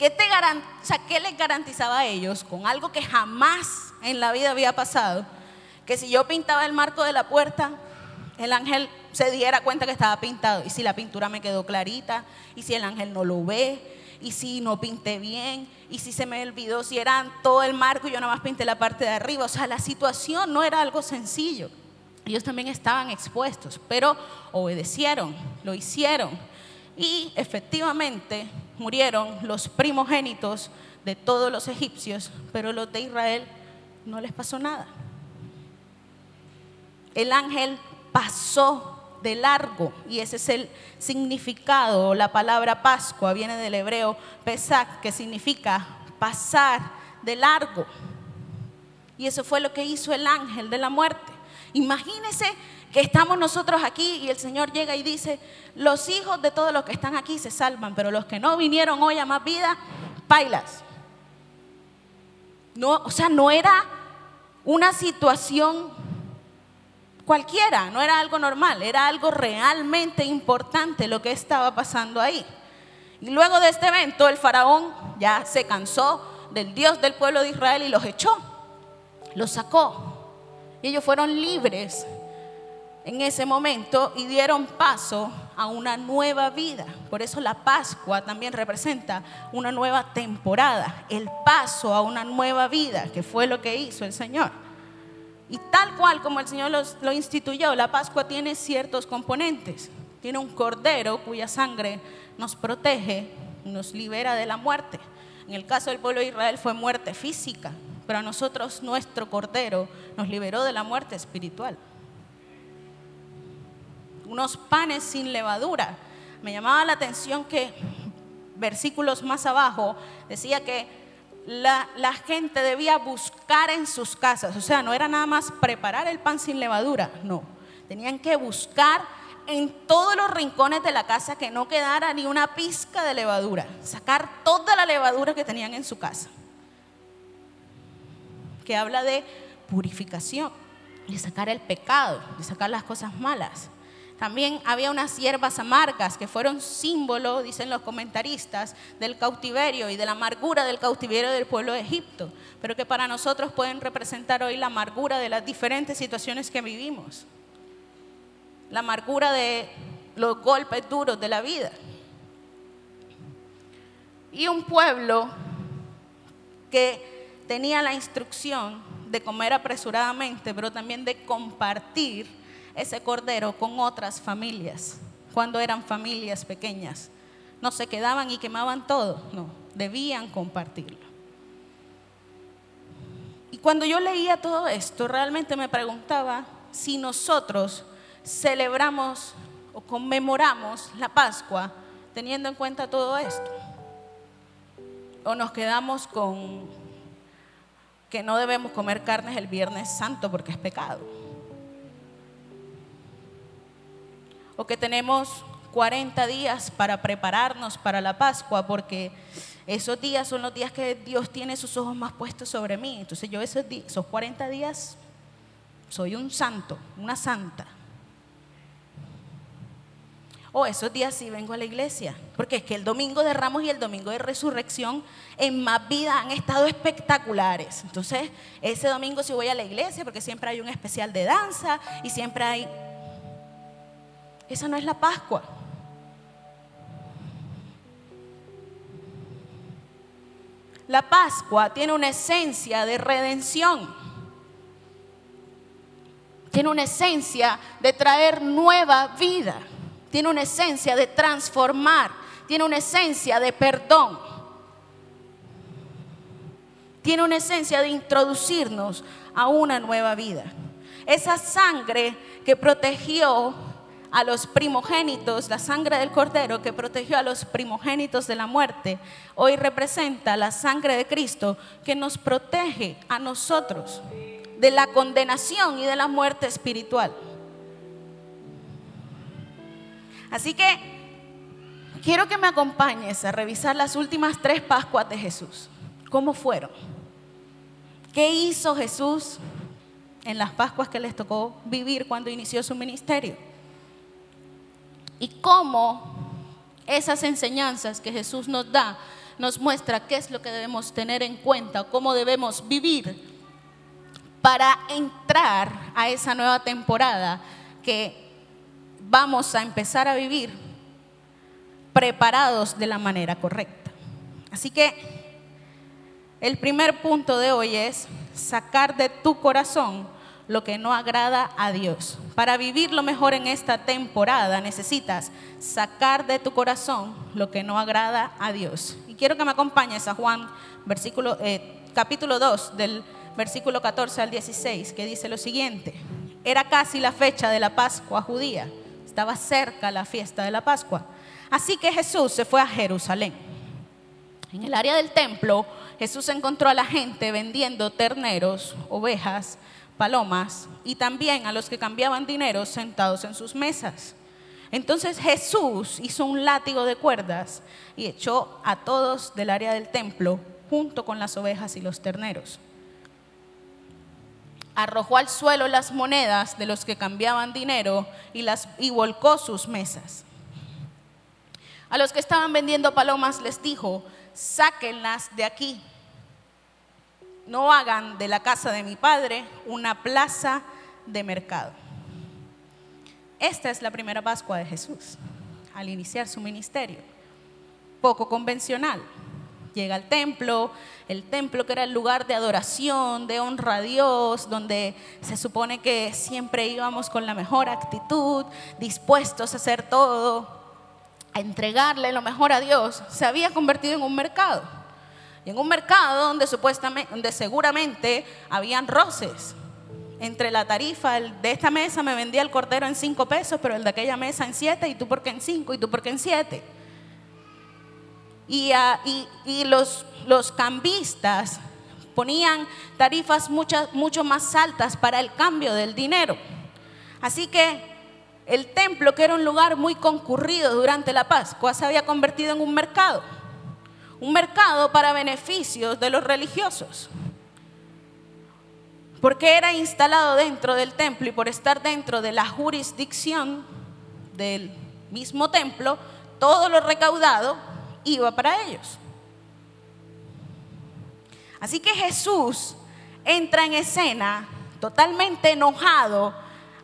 ¿Qué, 0.00 0.08
te 0.08 0.24
¿Qué 1.08 1.20
les 1.20 1.36
garantizaba 1.36 1.98
a 1.98 2.06
ellos 2.06 2.42
con 2.42 2.66
algo 2.66 2.90
que 2.90 3.02
jamás 3.02 3.92
en 4.02 4.18
la 4.18 4.32
vida 4.32 4.50
había 4.50 4.74
pasado? 4.74 5.26
Que 5.84 5.98
si 5.98 6.08
yo 6.08 6.26
pintaba 6.26 6.64
el 6.64 6.72
marco 6.72 7.04
de 7.04 7.12
la 7.12 7.28
puerta, 7.28 7.72
el 8.38 8.54
ángel 8.54 8.88
se 9.12 9.30
diera 9.30 9.60
cuenta 9.60 9.84
que 9.84 9.92
estaba 9.92 10.18
pintado. 10.18 10.62
Y 10.64 10.70
si 10.70 10.82
la 10.82 10.94
pintura 10.94 11.28
me 11.28 11.42
quedó 11.42 11.66
clarita, 11.66 12.24
y 12.54 12.62
si 12.62 12.74
el 12.74 12.82
ángel 12.84 13.12
no 13.12 13.26
lo 13.26 13.44
ve, 13.44 13.78
y 14.22 14.32
si 14.32 14.62
no 14.62 14.80
pinté 14.80 15.18
bien, 15.18 15.68
y 15.90 15.98
si 15.98 16.12
se 16.12 16.24
me 16.24 16.42
olvidó, 16.44 16.82
si 16.82 16.98
era 16.98 17.30
todo 17.42 17.62
el 17.62 17.74
marco 17.74 18.08
y 18.08 18.12
yo 18.12 18.20
nada 18.20 18.32
más 18.32 18.42
pinté 18.42 18.64
la 18.64 18.78
parte 18.78 19.04
de 19.04 19.10
arriba. 19.10 19.44
O 19.44 19.48
sea, 19.48 19.66
la 19.66 19.78
situación 19.78 20.50
no 20.50 20.62
era 20.62 20.80
algo 20.80 21.02
sencillo. 21.02 21.68
Ellos 22.24 22.42
también 22.42 22.68
estaban 22.68 23.10
expuestos, 23.10 23.78
pero 23.86 24.16
obedecieron, 24.50 25.36
lo 25.62 25.74
hicieron. 25.74 26.30
Y 26.96 27.34
efectivamente 27.36 28.48
murieron 28.80 29.36
los 29.42 29.68
primogénitos 29.68 30.70
de 31.04 31.14
todos 31.14 31.52
los 31.52 31.68
egipcios, 31.68 32.30
pero 32.50 32.72
los 32.72 32.90
de 32.90 33.02
Israel 33.02 33.46
no 34.06 34.20
les 34.22 34.32
pasó 34.32 34.58
nada. 34.58 34.86
El 37.14 37.30
ángel 37.30 37.78
pasó 38.10 39.18
de 39.22 39.34
largo 39.34 39.92
y 40.08 40.20
ese 40.20 40.36
es 40.36 40.48
el 40.48 40.70
significado. 40.98 42.14
La 42.14 42.32
palabra 42.32 42.80
Pascua 42.80 43.34
viene 43.34 43.54
del 43.56 43.74
hebreo 43.74 44.16
Pesach, 44.44 45.00
que 45.02 45.12
significa 45.12 45.86
pasar 46.18 46.80
de 47.20 47.36
largo. 47.36 47.84
Y 49.18 49.26
eso 49.26 49.44
fue 49.44 49.60
lo 49.60 49.74
que 49.74 49.84
hizo 49.84 50.14
el 50.14 50.26
ángel 50.26 50.70
de 50.70 50.78
la 50.78 50.88
muerte. 50.88 51.32
Imagínese 51.74 52.46
que 52.92 53.00
estamos 53.00 53.38
nosotros 53.38 53.82
aquí 53.84 54.16
y 54.22 54.30
el 54.30 54.36
Señor 54.36 54.72
llega 54.72 54.96
y 54.96 55.02
dice, 55.02 55.38
los 55.76 56.08
hijos 56.08 56.42
de 56.42 56.50
todos 56.50 56.72
los 56.72 56.84
que 56.84 56.92
están 56.92 57.16
aquí 57.16 57.38
se 57.38 57.50
salvan, 57.50 57.94
pero 57.94 58.10
los 58.10 58.24
que 58.24 58.40
no 58.40 58.56
vinieron 58.56 59.02
hoy 59.02 59.18
a 59.18 59.26
más 59.26 59.44
vida, 59.44 59.76
bailas. 60.26 60.82
No, 62.74 63.02
o 63.04 63.10
sea, 63.10 63.28
no 63.28 63.50
era 63.50 63.84
una 64.64 64.92
situación 64.92 65.90
cualquiera, 67.24 67.90
no 67.90 68.02
era 68.02 68.18
algo 68.18 68.38
normal, 68.40 68.82
era 68.82 69.06
algo 69.06 69.30
realmente 69.30 70.24
importante 70.24 71.06
lo 71.06 71.22
que 71.22 71.30
estaba 71.30 71.72
pasando 71.74 72.20
ahí. 72.20 72.44
Y 73.20 73.30
luego 73.30 73.60
de 73.60 73.68
este 73.68 73.86
evento, 73.86 74.28
el 74.28 74.36
faraón 74.36 74.92
ya 75.20 75.44
se 75.44 75.64
cansó 75.64 76.48
del 76.50 76.74
Dios 76.74 77.00
del 77.00 77.14
pueblo 77.14 77.42
de 77.42 77.50
Israel 77.50 77.82
y 77.82 77.88
los 77.88 78.04
echó, 78.04 78.36
los 79.36 79.52
sacó. 79.52 80.16
Y 80.82 80.88
ellos 80.88 81.04
fueron 81.04 81.40
libres 81.40 82.04
en 83.04 83.20
ese 83.22 83.46
momento 83.46 84.12
y 84.16 84.26
dieron 84.26 84.66
paso 84.66 85.32
a 85.56 85.66
una 85.66 85.96
nueva 85.96 86.50
vida. 86.50 86.86
Por 87.08 87.22
eso 87.22 87.40
la 87.40 87.54
Pascua 87.54 88.22
también 88.22 88.52
representa 88.52 89.22
una 89.52 89.72
nueva 89.72 90.12
temporada, 90.12 91.06
el 91.08 91.28
paso 91.44 91.94
a 91.94 92.02
una 92.02 92.24
nueva 92.24 92.68
vida, 92.68 93.08
que 93.12 93.22
fue 93.22 93.46
lo 93.46 93.60
que 93.60 93.76
hizo 93.76 94.04
el 94.04 94.12
Señor. 94.12 94.50
Y 95.48 95.58
tal 95.70 95.96
cual 95.96 96.22
como 96.22 96.40
el 96.40 96.46
Señor 96.46 96.70
lo 96.70 97.12
instituyó, 97.12 97.74
la 97.74 97.90
Pascua 97.90 98.28
tiene 98.28 98.54
ciertos 98.54 99.06
componentes. 99.06 99.90
Tiene 100.20 100.38
un 100.38 100.48
cordero 100.48 101.18
cuya 101.24 101.48
sangre 101.48 101.98
nos 102.36 102.54
protege, 102.54 103.32
nos 103.64 103.94
libera 103.94 104.34
de 104.34 104.46
la 104.46 104.58
muerte. 104.58 105.00
En 105.48 105.54
el 105.54 105.66
caso 105.66 105.90
del 105.90 105.98
pueblo 105.98 106.20
de 106.20 106.28
Israel 106.28 106.58
fue 106.58 106.74
muerte 106.74 107.14
física, 107.14 107.72
pero 108.06 108.20
a 108.20 108.22
nosotros 108.22 108.82
nuestro 108.82 109.28
cordero 109.30 109.88
nos 110.16 110.28
liberó 110.28 110.62
de 110.62 110.72
la 110.72 110.84
muerte 110.84 111.16
espiritual 111.16 111.76
unos 114.30 114.56
panes 114.56 115.02
sin 115.02 115.32
levadura. 115.32 115.96
Me 116.40 116.52
llamaba 116.52 116.84
la 116.84 116.92
atención 116.94 117.44
que 117.44 117.74
versículos 118.54 119.24
más 119.24 119.44
abajo 119.44 119.96
decía 120.28 120.64
que 120.64 120.86
la, 121.46 121.88
la, 121.96 122.12
gente 122.12 122.62
debía 122.62 122.96
buscar 122.98 123.70
en 123.70 123.86
sus 123.86 124.14
casas, 124.14 124.54
o 124.56 124.60
sea, 124.60 124.82
no 124.82 124.92
era 124.92 125.08
nada 125.08 125.26
más 125.26 125.50
preparar 125.60 126.06
el 126.06 126.18
pan 126.18 126.38
sin 126.38 126.60
levadura, 126.60 127.10
no, 127.24 127.42
tenían 127.88 128.18
que 128.18 128.36
buscar 128.36 129.00
en 129.46 129.70
todos 129.86 130.14
los 130.14 130.30
rincones 130.30 130.82
de 130.82 130.92
la 130.92 131.06
casa 131.06 131.36
que 131.36 131.50
no 131.50 131.66
quedara 131.66 132.12
ni 132.12 132.26
una 132.26 132.54
pizca 132.54 133.02
de 133.02 133.14
levadura, 133.14 133.66
sacar 133.82 134.28
toda 134.44 134.76
la 134.76 134.86
levadura 134.86 135.34
que 135.34 135.44
tenían 135.44 135.74
en 135.74 135.82
su 135.82 135.98
casa, 135.98 136.28
que 138.64 138.76
habla 138.76 139.02
de 139.02 139.24
purificación, 139.68 140.52
de 141.08 141.18
sacar 141.18 141.48
el 141.48 141.58
pecado, 141.58 142.20
de 142.38 142.44
sacar 142.44 142.70
las 142.70 142.84
cosas 142.84 143.18
malas. 143.18 143.70
También 144.20 144.60
había 144.66 144.90
unas 144.90 145.16
hierbas 145.16 145.58
amargas 145.58 146.18
que 146.18 146.28
fueron 146.28 146.60
símbolo, 146.60 147.42
dicen 147.42 147.70
los 147.70 147.80
comentaristas, 147.80 148.76
del 148.98 149.16
cautiverio 149.16 149.88
y 149.88 149.96
de 149.96 150.04
la 150.04 150.12
amargura 150.12 150.66
del 150.66 150.78
cautiverio 150.78 151.30
del 151.30 151.46
pueblo 151.46 151.72
de 151.72 151.80
Egipto, 151.80 152.30
pero 152.60 152.76
que 152.76 152.84
para 152.84 153.08
nosotros 153.08 153.50
pueden 153.50 153.80
representar 153.80 154.42
hoy 154.42 154.58
la 154.58 154.66
amargura 154.66 155.18
de 155.18 155.30
las 155.30 155.46
diferentes 155.46 155.96
situaciones 155.96 156.50
que 156.50 156.60
vivimos, 156.60 157.24
la 158.68 158.80
amargura 158.80 159.32
de 159.32 159.70
los 160.16 160.38
golpes 160.42 160.86
duros 160.90 161.18
de 161.18 161.28
la 161.28 161.40
vida. 161.40 161.72
Y 164.32 164.48
un 164.48 164.64
pueblo 164.64 165.30
que 166.70 167.30
tenía 167.48 167.80
la 167.80 167.94
instrucción 167.94 168.82
de 169.10 169.22
comer 169.22 169.54
apresuradamente, 169.54 170.52
pero 170.52 170.70
también 170.70 171.06
de 171.06 171.24
compartir 171.24 172.39
ese 172.74 173.00
cordero 173.02 173.52
con 173.52 173.78
otras 173.78 174.20
familias, 174.20 174.98
cuando 175.32 175.60
eran 175.60 175.82
familias 175.82 176.44
pequeñas. 176.44 177.10
No 177.60 177.70
se 177.70 177.86
quedaban 177.86 178.30
y 178.30 178.38
quemaban 178.38 178.86
todo, 178.86 179.22
no, 179.32 179.46
debían 179.74 180.28
compartirlo. 180.28 181.10
Y 183.50 183.58
cuando 183.58 183.84
yo 183.84 184.00
leía 184.00 184.36
todo 184.36 184.68
esto, 184.68 185.08
realmente 185.08 185.56
me 185.56 185.68
preguntaba 185.68 186.44
si 186.70 186.96
nosotros 186.96 187.84
celebramos 188.24 189.34
o 189.72 189.80
conmemoramos 189.80 190.90
la 190.98 191.08
Pascua 191.08 191.72
teniendo 192.14 192.48
en 192.48 192.54
cuenta 192.54 192.88
todo 192.88 193.18
esto. 193.18 193.50
O 195.24 195.34
nos 195.34 195.50
quedamos 195.50 196.06
con 196.06 196.68
que 198.08 198.22
no 198.22 198.36
debemos 198.36 198.72
comer 198.72 199.04
carnes 199.04 199.36
el 199.36 199.46
Viernes 199.46 199.88
Santo 199.96 200.30
porque 200.30 200.52
es 200.52 200.58
pecado. 200.58 201.19
O 204.60 204.66
que 204.66 204.76
tenemos 204.76 205.42
40 205.72 206.26
días 206.26 206.70
para 206.70 207.00
prepararnos 207.00 207.78
para 207.78 208.02
la 208.02 208.18
Pascua, 208.18 208.66
porque 208.66 209.10
esos 209.66 209.98
días 209.98 210.28
son 210.28 210.42
los 210.42 210.52
días 210.52 210.70
que 210.70 210.94
Dios 210.94 211.30
tiene 211.30 211.56
sus 211.56 211.78
ojos 211.78 211.96
más 211.96 212.12
puestos 212.12 212.50
sobre 212.50 212.76
mí. 212.76 212.98
Entonces 213.00 213.30
yo 213.30 213.40
esos, 213.40 213.64
esos 213.70 214.04
40 214.04 214.50
días 214.50 214.98
soy 215.88 216.14
un 216.14 216.30
santo, 216.30 216.76
una 216.98 217.16
santa. 217.16 217.66
O 220.52 220.66
esos 220.66 220.92
días 220.92 221.14
sí 221.14 221.30
vengo 221.30 221.54
a 221.54 221.56
la 221.56 221.64
iglesia, 221.64 222.14
porque 222.36 222.56
es 222.56 222.62
que 222.62 222.74
el 222.74 222.84
domingo 222.84 223.22
de 223.22 223.32
Ramos 223.32 223.62
y 223.62 223.70
el 223.70 223.80
domingo 223.80 224.10
de 224.10 224.18
Resurrección 224.18 225.02
en 225.38 225.64
más 225.64 225.88
vida 225.88 226.20
han 226.20 226.32
estado 226.32 226.66
espectaculares. 226.66 227.80
Entonces, 227.84 228.30
ese 228.60 228.88
domingo 228.88 229.22
sí 229.22 229.32
voy 229.32 229.48
a 229.48 229.54
la 229.54 229.62
iglesia, 229.62 230.04
porque 230.04 230.20
siempre 230.20 230.50
hay 230.50 230.60
un 230.60 230.68
especial 230.68 231.14
de 231.14 231.24
danza 231.24 231.80
y 232.04 232.10
siempre 232.10 232.44
hay... 232.44 232.89
Esa 234.50 234.66
no 234.66 234.76
es 234.76 234.82
la 234.84 234.94
Pascua. 234.94 235.42
La 240.88 241.08
Pascua 241.08 241.72
tiene 241.72 241.92
una 241.92 242.08
esencia 242.08 242.84
de 242.84 242.98
redención. 242.98 243.94
Tiene 246.50 246.68
una 246.68 246.82
esencia 246.82 247.60
de 247.78 247.92
traer 247.92 248.42
nueva 248.42 249.06
vida. 249.16 249.56
Tiene 250.10 250.28
una 250.28 250.42
esencia 250.42 250.96
de 250.96 251.06
transformar. 251.06 252.10
Tiene 252.48 252.64
una 252.64 252.78
esencia 252.78 253.38
de 253.38 253.52
perdón. 253.52 254.18
Tiene 257.02 257.22
una 257.22 257.36
esencia 257.36 257.82
de 257.82 257.88
introducirnos 257.88 259.04
a 259.32 259.46
una 259.46 259.78
nueva 259.78 260.16
vida. 260.16 260.42
Esa 261.06 261.38
sangre 261.38 262.16
que 262.44 262.56
protegió 262.56 263.69
a 264.12 264.24
los 264.24 264.46
primogénitos, 264.46 265.48
la 265.48 265.58
sangre 265.58 265.98
del 265.98 266.10
cordero 266.10 266.62
que 266.62 266.72
protegió 266.72 267.16
a 267.16 267.22
los 267.22 267.44
primogénitos 267.44 268.26
de 268.26 268.34
la 268.34 268.46
muerte, 268.46 268.98
hoy 269.34 269.56
representa 269.56 270.36
la 270.36 270.50
sangre 270.50 270.96
de 270.96 271.06
Cristo 271.06 271.56
que 271.84 271.94
nos 271.94 272.18
protege 272.18 272.96
a 273.08 273.18
nosotros 273.18 274.02
de 274.58 274.70
la 274.70 274.88
condenación 274.88 275.78
y 275.78 275.84
de 275.84 275.96
la 275.96 276.08
muerte 276.08 276.46
espiritual. 276.46 277.12
Así 280.30 280.54
que 280.54 280.64
quiero 282.02 282.28
que 282.28 282.38
me 282.38 282.48
acompañes 282.48 283.24
a 283.24 283.32
revisar 283.32 283.76
las 283.76 283.96
últimas 283.96 284.40
tres 284.40 284.60
Pascuas 284.60 285.08
de 285.08 285.18
Jesús. 285.18 285.68
¿Cómo 286.10 286.34
fueron? 286.34 286.70
¿Qué 288.12 288.30
hizo 288.32 288.74
Jesús 288.74 289.38
en 290.24 290.36
las 290.36 290.50
Pascuas 290.50 290.88
que 290.88 290.98
les 290.98 291.14
tocó 291.14 291.60
vivir 291.64 292.08
cuando 292.08 292.28
inició 292.28 292.62
su 292.62 292.74
ministerio? 292.74 293.49
Y 295.20 295.28
cómo 295.28 296.02
esas 296.86 297.22
enseñanzas 297.22 298.00
que 298.00 298.10
Jesús 298.10 298.48
nos 298.48 298.72
da 298.72 298.98
nos 299.38 299.58
muestra 299.58 300.06
qué 300.06 300.16
es 300.16 300.30
lo 300.30 300.42
que 300.42 300.50
debemos 300.50 300.92
tener 300.92 301.22
en 301.22 301.36
cuenta, 301.36 301.84
cómo 301.84 302.12
debemos 302.12 302.66
vivir 302.68 303.38
para 304.42 304.78
entrar 304.90 305.92
a 305.94 306.08
esa 306.10 306.34
nueva 306.34 306.62
temporada 306.62 307.40
que 307.82 308.30
vamos 309.08 309.54
a 309.54 309.62
empezar 309.62 310.08
a 310.08 310.14
vivir 310.14 310.50
preparados 311.92 312.78
de 312.78 312.86
la 312.86 312.98
manera 312.98 313.36
correcta. 313.36 313.90
Así 314.50 314.70
que 314.70 314.94
el 316.40 316.58
primer 316.58 317.00
punto 317.00 317.38
de 317.38 317.52
hoy 317.52 317.76
es 317.76 318.08
sacar 318.34 318.96
de 318.96 319.08
tu 319.08 319.40
corazón 319.40 320.06
lo 320.50 320.64
que 320.64 320.78
no 320.78 320.92
agrada 320.92 321.52
a 321.56 321.70
Dios. 321.70 322.18
Para 322.34 322.56
vivir 322.56 322.92
lo 322.92 323.04
mejor 323.04 323.34
en 323.34 323.46
esta 323.46 323.78
temporada 323.78 324.60
necesitas 324.60 325.30
sacar 325.60 326.26
de 326.26 326.40
tu 326.40 326.50
corazón 326.50 327.14
lo 327.34 327.52
que 327.52 327.62
no 327.62 327.78
agrada 327.78 328.32
a 328.40 328.50
Dios. 328.50 328.96
Y 329.06 329.14
quiero 329.14 329.36
que 329.36 329.44
me 329.44 329.52
acompañes 329.52 330.08
a 330.08 330.14
Juan, 330.16 330.50
eh, 331.38 331.80
capítulo 331.94 332.40
2, 332.40 332.76
del 332.76 333.04
versículo 333.36 333.80
14 333.80 334.22
al 334.22 334.32
16, 334.32 334.92
que 334.92 335.06
dice 335.06 335.28
lo 335.28 335.36
siguiente. 335.36 335.94
Era 336.42 336.64
casi 336.64 336.98
la 336.98 337.12
fecha 337.12 337.48
de 337.48 337.60
la 337.60 337.76
Pascua 337.76 338.20
judía, 338.20 338.68
estaba 339.06 339.36
cerca 339.36 339.92
la 339.92 340.04
fiesta 340.04 340.42
de 340.42 340.50
la 340.50 340.62
Pascua. 340.62 341.06
Así 341.48 341.76
que 341.76 341.92
Jesús 341.92 342.32
se 342.32 342.44
fue 342.44 342.60
a 342.60 342.66
Jerusalén. 342.66 343.34
En 344.52 344.64
el 344.64 344.74
área 344.74 344.96
del 344.96 345.12
templo, 345.12 345.64
Jesús 345.96 346.28
encontró 346.28 346.68
a 346.68 346.74
la 346.74 346.84
gente 346.84 347.30
vendiendo 347.30 347.90
terneros, 347.90 348.74
ovejas, 348.88 349.58
palomas 350.00 350.66
y 350.82 350.94
también 350.94 351.46
a 351.46 351.52
los 351.52 351.68
que 351.68 351.76
cambiaban 351.76 352.24
dinero 352.24 352.64
sentados 352.64 353.22
en 353.24 353.34
sus 353.34 353.54
mesas. 353.54 354.14
Entonces 354.70 355.18
Jesús 355.18 356.00
hizo 356.00 356.24
un 356.24 356.42
látigo 356.42 356.86
de 356.86 356.96
cuerdas 356.96 357.60
y 357.98 358.06
echó 358.06 358.62
a 358.64 358.76
todos 358.76 359.34
del 359.34 359.50
área 359.50 359.74
del 359.74 359.90
templo 359.90 360.40
junto 360.70 361.04
con 361.04 361.18
las 361.18 361.36
ovejas 361.36 361.76
y 361.76 361.82
los 361.82 362.00
terneros. 362.00 362.58
Arrojó 364.74 365.18
al 365.18 365.28
suelo 365.28 365.68
las 365.68 365.92
monedas 365.92 366.56
de 366.56 366.64
los 366.64 366.86
que 366.86 366.96
cambiaban 366.96 367.52
dinero 367.52 368.06
y, 368.32 368.40
las, 368.40 368.68
y 368.78 368.88
volcó 368.88 369.36
sus 369.36 369.68
mesas. 369.68 370.24
A 371.90 371.98
los 371.98 372.14
que 372.14 372.20
estaban 372.20 372.54
vendiendo 372.54 372.94
palomas 372.94 373.42
les 373.42 373.60
dijo, 373.60 374.02
sáquenlas 374.32 375.28
de 375.36 375.44
aquí 375.44 375.82
no 377.50 377.72
hagan 377.72 378.16
de 378.16 378.28
la 378.28 378.38
casa 378.38 378.70
de 378.70 378.84
mi 378.84 378.94
padre 378.94 379.44
una 379.66 380.04
plaza 380.04 380.62
de 381.04 381.24
mercado. 381.24 381.72
Esta 383.40 383.70
es 383.70 383.82
la 383.82 383.90
primera 383.90 384.22
Pascua 384.22 384.58
de 384.58 384.64
Jesús, 384.64 385.18
al 385.74 385.88
iniciar 385.88 386.28
su 386.28 386.40
ministerio. 386.40 386.98
Poco 388.00 388.28
convencional. 388.28 389.02
Llega 389.74 389.96
al 389.96 390.08
templo, 390.08 390.70
el 391.08 391.24
templo 391.24 391.66
que 391.66 391.72
era 391.72 391.82
el 391.82 391.92
lugar 391.92 392.24
de 392.28 392.34
adoración, 392.34 393.26
de 393.26 393.40
honra 393.40 393.76
a 393.76 393.80
Dios, 393.80 394.48
donde 394.48 394.94
se 395.20 395.36
supone 395.36 395.78
que 395.78 396.12
siempre 396.12 396.68
íbamos 396.68 397.10
con 397.10 397.26
la 397.26 397.34
mejor 397.34 397.68
actitud, 397.68 398.46
dispuestos 398.78 399.54
a 399.54 399.56
hacer 399.56 399.82
todo, 399.82 400.48
a 401.32 401.40
entregarle 401.40 402.12
lo 402.12 402.22
mejor 402.22 402.52
a 402.52 402.60
Dios, 402.60 403.02
se 403.10 403.26
había 403.26 403.50
convertido 403.50 403.94
en 403.94 404.02
un 404.02 404.14
mercado 404.14 404.79
en 405.44 405.58
un 405.58 405.68
mercado 405.68 406.28
donde 406.28 406.46
supuestamente, 406.46 407.10
donde 407.10 407.32
seguramente 407.32 408.24
habían 408.48 408.86
roces 408.86 409.54
entre 410.20 410.50
la 410.50 410.66
tarifa, 410.66 411.18
de 411.18 411.50
esta 411.50 411.70
mesa 411.70 412.02
me 412.02 412.14
vendía 412.14 412.42
el 412.42 412.50
cordero 412.50 412.86
en 412.86 412.94
cinco 412.94 413.26
pesos, 413.26 413.58
pero 413.60 413.74
el 413.74 413.82
de 413.82 413.90
aquella 413.90 414.18
mesa 414.18 414.44
en 414.44 414.52
siete, 414.52 414.86
y 414.86 414.94
tú 414.94 415.08
porque 415.08 415.30
en 415.30 415.40
cinco, 415.40 415.72
y 415.72 415.78
tú 415.78 415.88
porque 415.90 416.10
en 416.10 416.18
siete. 416.18 416.62
Y, 418.46 418.72
ah, 418.72 419.00
y, 419.46 419.64
los, 419.64 420.04
cambistas 420.56 421.58
ponían 422.14 422.66
tarifas 422.98 423.48
mucho 423.48 424.24
más 424.24 424.54
altas 424.54 424.96
para 424.96 425.20
el 425.20 425.32
cambio 425.32 425.72
del 425.72 425.94
dinero. 425.94 426.36
Así 427.22 427.46
que 427.46 427.82
el 428.44 428.66
templo, 428.74 429.14
que 429.14 429.24
era 429.24 429.34
un 429.34 429.44
lugar 429.44 429.76
muy 429.76 429.94
concurrido 429.94 430.74
durante 430.74 431.14
la 431.14 431.28
Pascua, 431.28 431.72
se 431.72 431.86
había 431.86 432.04
convertido 432.04 432.52
en 432.52 432.60
un 432.60 432.74
mercado 432.74 433.22
un 434.20 434.32
mercado 434.32 434.92
para 434.92 435.12
beneficios 435.12 435.98
de 435.98 436.10
los 436.10 436.22
religiosos. 436.22 437.08
Porque 439.20 439.56
era 439.56 439.72
instalado 439.72 440.36
dentro 440.36 440.74
del 440.74 440.92
templo 440.92 441.28
y 441.28 441.32
por 441.32 441.48
estar 441.48 441.82
dentro 441.82 442.22
de 442.22 442.32
la 442.32 442.46
jurisdicción 442.46 443.64
del 444.34 444.70
mismo 445.10 445.50
templo, 445.50 445.98
todo 446.38 446.68
lo 446.68 446.80
recaudado 446.80 447.56
iba 448.04 448.30
para 448.30 448.62
ellos. 448.62 448.98
Así 451.60 451.80
que 451.80 451.90
Jesús 451.90 452.76
entra 453.24 453.66
en 453.66 453.74
escena 453.74 454.48
totalmente 454.80 455.52
enojado 455.52 456.34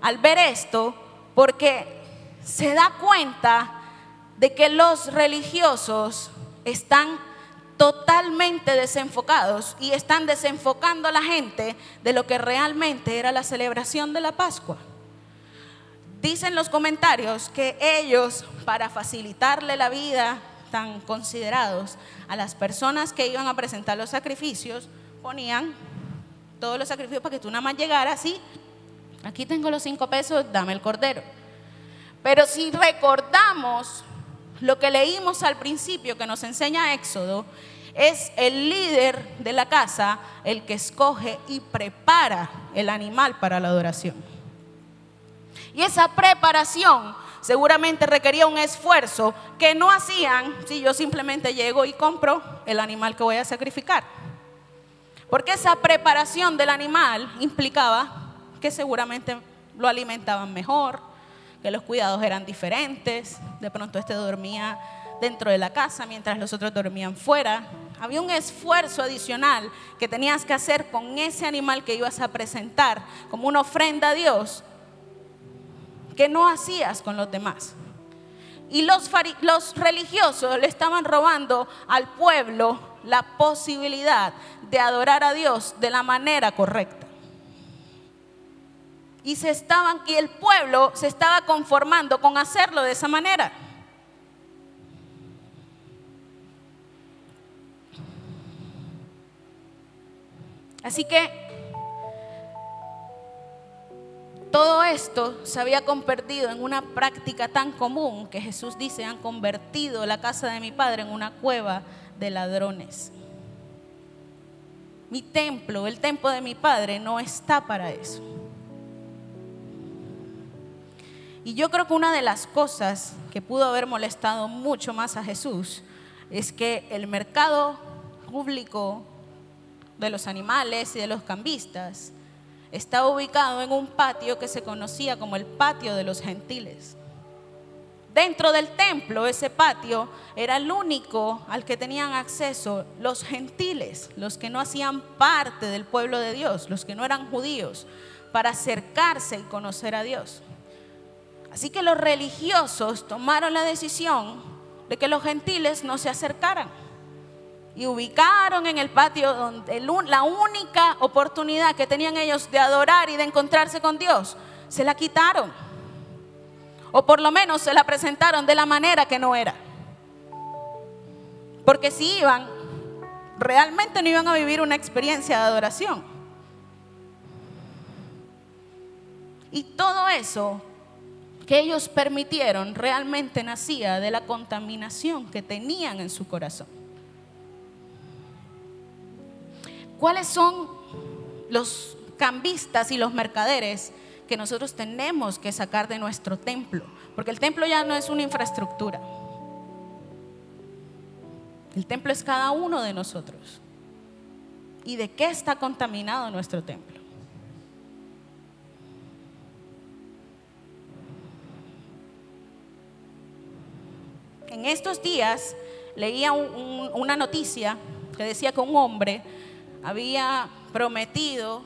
al 0.02 0.18
ver 0.18 0.36
esto 0.38 0.94
porque 1.34 2.02
se 2.44 2.74
da 2.74 2.92
cuenta 3.00 3.80
de 4.36 4.54
que 4.54 4.68
los 4.68 5.12
religiosos 5.12 6.30
están 6.66 7.18
totalmente 7.76 8.72
desenfocados 8.72 9.76
y 9.80 9.92
están 9.92 10.26
desenfocando 10.26 11.08
a 11.08 11.12
la 11.12 11.22
gente 11.22 11.76
de 12.02 12.12
lo 12.12 12.26
que 12.26 12.38
realmente 12.38 13.18
era 13.18 13.32
la 13.32 13.42
celebración 13.42 14.12
de 14.12 14.20
la 14.20 14.32
Pascua. 14.32 14.78
Dicen 16.22 16.54
los 16.54 16.68
comentarios 16.68 17.50
que 17.50 17.76
ellos, 17.80 18.44
para 18.64 18.88
facilitarle 18.88 19.76
la 19.76 19.88
vida 19.88 20.38
tan 20.70 21.00
considerados 21.00 21.96
a 22.28 22.36
las 22.36 22.54
personas 22.54 23.12
que 23.12 23.26
iban 23.26 23.46
a 23.46 23.54
presentar 23.54 23.96
los 23.98 24.10
sacrificios, 24.10 24.88
ponían 25.22 25.74
todos 26.58 26.78
los 26.78 26.88
sacrificios 26.88 27.22
para 27.22 27.34
que 27.34 27.40
tú 27.40 27.50
nada 27.50 27.60
más 27.60 27.76
llegaras 27.76 28.24
y 28.24 28.40
aquí 29.22 29.44
tengo 29.44 29.70
los 29.70 29.82
cinco 29.82 30.08
pesos, 30.08 30.44
dame 30.50 30.72
el 30.72 30.80
cordero. 30.80 31.22
Pero 32.22 32.46
si 32.46 32.70
recordamos 32.70 34.02
lo 34.60 34.78
que 34.78 34.90
leímos 34.90 35.42
al 35.42 35.56
principio 35.56 36.16
que 36.16 36.26
nos 36.26 36.42
enseña 36.42 36.94
Éxodo 36.94 37.44
es 37.94 38.30
el 38.36 38.68
líder 38.68 39.36
de 39.38 39.52
la 39.52 39.66
casa 39.66 40.18
el 40.44 40.64
que 40.64 40.74
escoge 40.74 41.38
y 41.48 41.60
prepara 41.60 42.50
el 42.74 42.88
animal 42.88 43.38
para 43.38 43.58
la 43.58 43.68
adoración. 43.68 44.14
Y 45.74 45.82
esa 45.82 46.08
preparación 46.08 47.14
seguramente 47.40 48.06
requería 48.06 48.46
un 48.46 48.58
esfuerzo 48.58 49.34
que 49.58 49.74
no 49.74 49.90
hacían 49.90 50.54
si 50.66 50.80
yo 50.80 50.92
simplemente 50.92 51.54
llego 51.54 51.84
y 51.84 51.92
compro 51.92 52.42
el 52.66 52.80
animal 52.80 53.16
que 53.16 53.22
voy 53.22 53.36
a 53.36 53.44
sacrificar. 53.44 54.04
Porque 55.30 55.52
esa 55.52 55.76
preparación 55.76 56.56
del 56.56 56.70
animal 56.70 57.32
implicaba 57.40 58.34
que 58.60 58.70
seguramente 58.70 59.38
lo 59.76 59.88
alimentaban 59.88 60.52
mejor, 60.52 61.00
que 61.66 61.72
los 61.72 61.82
cuidados 61.82 62.22
eran 62.22 62.46
diferentes, 62.46 63.38
de 63.58 63.72
pronto 63.72 63.98
este 63.98 64.14
dormía 64.14 64.78
dentro 65.20 65.50
de 65.50 65.58
la 65.58 65.70
casa 65.70 66.06
mientras 66.06 66.38
los 66.38 66.52
otros 66.52 66.72
dormían 66.72 67.16
fuera. 67.16 67.66
Había 68.00 68.20
un 68.20 68.30
esfuerzo 68.30 69.02
adicional 69.02 69.68
que 69.98 70.06
tenías 70.06 70.44
que 70.44 70.54
hacer 70.54 70.88
con 70.92 71.18
ese 71.18 71.44
animal 71.44 71.82
que 71.82 71.96
ibas 71.96 72.20
a 72.20 72.28
presentar 72.28 73.02
como 73.32 73.48
una 73.48 73.62
ofrenda 73.62 74.10
a 74.10 74.14
Dios 74.14 74.62
que 76.14 76.28
no 76.28 76.48
hacías 76.48 77.02
con 77.02 77.16
los 77.16 77.28
demás. 77.32 77.74
Y 78.70 78.82
los, 78.82 79.10
los 79.40 79.74
religiosos 79.74 80.60
le 80.60 80.68
estaban 80.68 81.04
robando 81.04 81.66
al 81.88 82.06
pueblo 82.10 82.78
la 83.02 83.24
posibilidad 83.36 84.32
de 84.70 84.78
adorar 84.78 85.24
a 85.24 85.34
Dios 85.34 85.74
de 85.80 85.90
la 85.90 86.04
manera 86.04 86.52
correcta. 86.52 87.05
Y 89.26 89.34
se 89.34 89.50
estaban 89.50 90.02
y 90.06 90.14
el 90.14 90.28
pueblo 90.28 90.92
se 90.94 91.08
estaba 91.08 91.44
conformando 91.44 92.20
con 92.20 92.38
hacerlo 92.38 92.82
de 92.82 92.92
esa 92.92 93.08
manera. 93.08 93.50
Así 100.80 101.02
que 101.02 101.28
todo 104.52 104.84
esto 104.84 105.44
se 105.44 105.58
había 105.58 105.84
convertido 105.84 106.48
en 106.50 106.62
una 106.62 106.82
práctica 106.82 107.48
tan 107.48 107.72
común 107.72 108.28
que 108.28 108.40
Jesús 108.40 108.78
dice, 108.78 109.04
han 109.04 109.18
convertido 109.18 110.06
la 110.06 110.20
casa 110.20 110.46
de 110.52 110.60
mi 110.60 110.70
padre 110.70 111.02
en 111.02 111.08
una 111.08 111.32
cueva 111.32 111.82
de 112.20 112.30
ladrones. 112.30 113.10
Mi 115.10 115.20
templo, 115.20 115.88
el 115.88 115.98
templo 115.98 116.30
de 116.30 116.42
mi 116.42 116.54
padre, 116.54 117.00
no 117.00 117.18
está 117.18 117.66
para 117.66 117.90
eso. 117.90 118.22
Y 121.46 121.54
yo 121.54 121.70
creo 121.70 121.86
que 121.86 121.94
una 121.94 122.12
de 122.12 122.22
las 122.22 122.48
cosas 122.48 123.12
que 123.30 123.40
pudo 123.40 123.66
haber 123.66 123.86
molestado 123.86 124.48
mucho 124.48 124.92
más 124.92 125.16
a 125.16 125.22
Jesús 125.22 125.80
es 126.28 126.52
que 126.52 126.84
el 126.90 127.06
mercado 127.06 127.78
público 128.28 129.04
de 129.96 130.10
los 130.10 130.26
animales 130.26 130.96
y 130.96 130.98
de 130.98 131.06
los 131.06 131.22
cambistas, 131.22 132.10
estaba 132.72 133.06
ubicado 133.06 133.62
en 133.62 133.70
un 133.70 133.86
patio 133.86 134.40
que 134.40 134.48
se 134.48 134.62
conocía 134.62 135.20
como 135.20 135.36
el 135.36 135.46
patio 135.46 135.94
de 135.94 136.02
los 136.02 136.20
gentiles. 136.20 136.96
Dentro 138.12 138.50
del 138.50 138.66
templo, 138.66 139.28
ese 139.28 139.48
patio 139.48 140.08
era 140.34 140.56
el 140.56 140.68
único 140.68 141.46
al 141.48 141.64
que 141.64 141.76
tenían 141.76 142.12
acceso 142.12 142.86
los 142.98 143.22
gentiles, 143.22 144.10
los 144.16 144.36
que 144.36 144.50
no 144.50 144.58
hacían 144.58 145.00
parte 145.00 145.66
del 145.66 145.84
pueblo 145.84 146.18
de 146.18 146.32
Dios, 146.32 146.68
los 146.70 146.84
que 146.84 146.96
no 146.96 147.04
eran 147.04 147.30
judíos, 147.30 147.86
para 148.32 148.50
acercarse 148.50 149.38
y 149.38 149.42
conocer 149.42 149.94
a 149.94 150.02
Dios. 150.02 150.42
Así 151.56 151.70
que 151.70 151.80
los 151.80 151.96
religiosos 151.96 153.08
tomaron 153.08 153.54
la 153.54 153.62
decisión 153.62 154.42
de 154.90 154.98
que 154.98 155.08
los 155.08 155.22
gentiles 155.22 155.84
no 155.84 155.96
se 155.96 156.10
acercaran 156.10 156.68
y 157.74 157.86
ubicaron 157.86 158.66
en 158.66 158.76
el 158.76 158.90
patio 158.90 159.32
donde 159.32 159.80
la 159.80 160.22
única 160.22 160.98
oportunidad 161.00 161.74
que 161.74 161.86
tenían 161.86 162.18
ellos 162.18 162.50
de 162.50 162.58
adorar 162.58 163.08
y 163.08 163.16
de 163.16 163.22
encontrarse 163.22 163.80
con 163.80 163.96
Dios, 163.96 164.36
se 164.68 164.84
la 164.84 164.94
quitaron. 164.94 165.50
O 166.92 167.06
por 167.06 167.20
lo 167.20 167.32
menos 167.32 167.62
se 167.62 167.72
la 167.72 167.84
presentaron 167.84 168.44
de 168.44 168.54
la 168.54 168.66
manera 168.66 169.06
que 169.06 169.18
no 169.18 169.34
era. 169.34 169.54
Porque 171.64 171.90
si 171.90 172.18
iban, 172.18 172.46
realmente 173.38 174.02
no 174.02 174.10
iban 174.10 174.28
a 174.28 174.34
vivir 174.34 174.60
una 174.60 174.74
experiencia 174.74 175.38
de 175.38 175.44
adoración. 175.44 176.04
Y 179.50 179.62
todo 179.62 180.06
eso 180.08 180.60
que 181.46 181.60
ellos 181.60 181.88
permitieron 181.88 182.74
realmente 182.74 183.44
nacía 183.44 184.00
de 184.00 184.10
la 184.10 184.22
contaminación 184.22 185.26
que 185.26 185.42
tenían 185.42 186.00
en 186.00 186.10
su 186.10 186.26
corazón. 186.26 186.66
¿Cuáles 190.00 190.26
son 190.26 190.68
los 191.48 191.96
cambistas 192.18 192.90
y 192.90 192.98
los 192.98 193.14
mercaderes 193.14 193.92
que 194.28 194.36
nosotros 194.36 194.74
tenemos 194.74 195.38
que 195.38 195.52
sacar 195.52 195.86
de 195.86 195.98
nuestro 195.98 196.36
templo? 196.36 196.84
Porque 197.14 197.30
el 197.30 197.38
templo 197.38 197.64
ya 197.64 197.84
no 197.84 197.94
es 197.94 198.10
una 198.10 198.22
infraestructura. 198.22 199.00
El 201.76 201.86
templo 201.86 202.12
es 202.12 202.24
cada 202.24 202.50
uno 202.50 202.82
de 202.82 202.92
nosotros. 202.92 203.60
¿Y 204.84 204.96
de 204.96 205.10
qué 205.10 205.26
está 205.26 205.56
contaminado 205.56 206.30
nuestro 206.30 206.62
templo? 206.62 206.95
Estos 214.66 215.02
días 215.02 215.56
leía 215.94 216.32
una 216.32 217.16
noticia 217.16 217.76
que 218.16 218.24
decía 218.24 218.52
que 218.52 218.60
un 218.60 218.74
hombre 218.76 219.22
había 219.82 220.48
prometido 220.72 221.62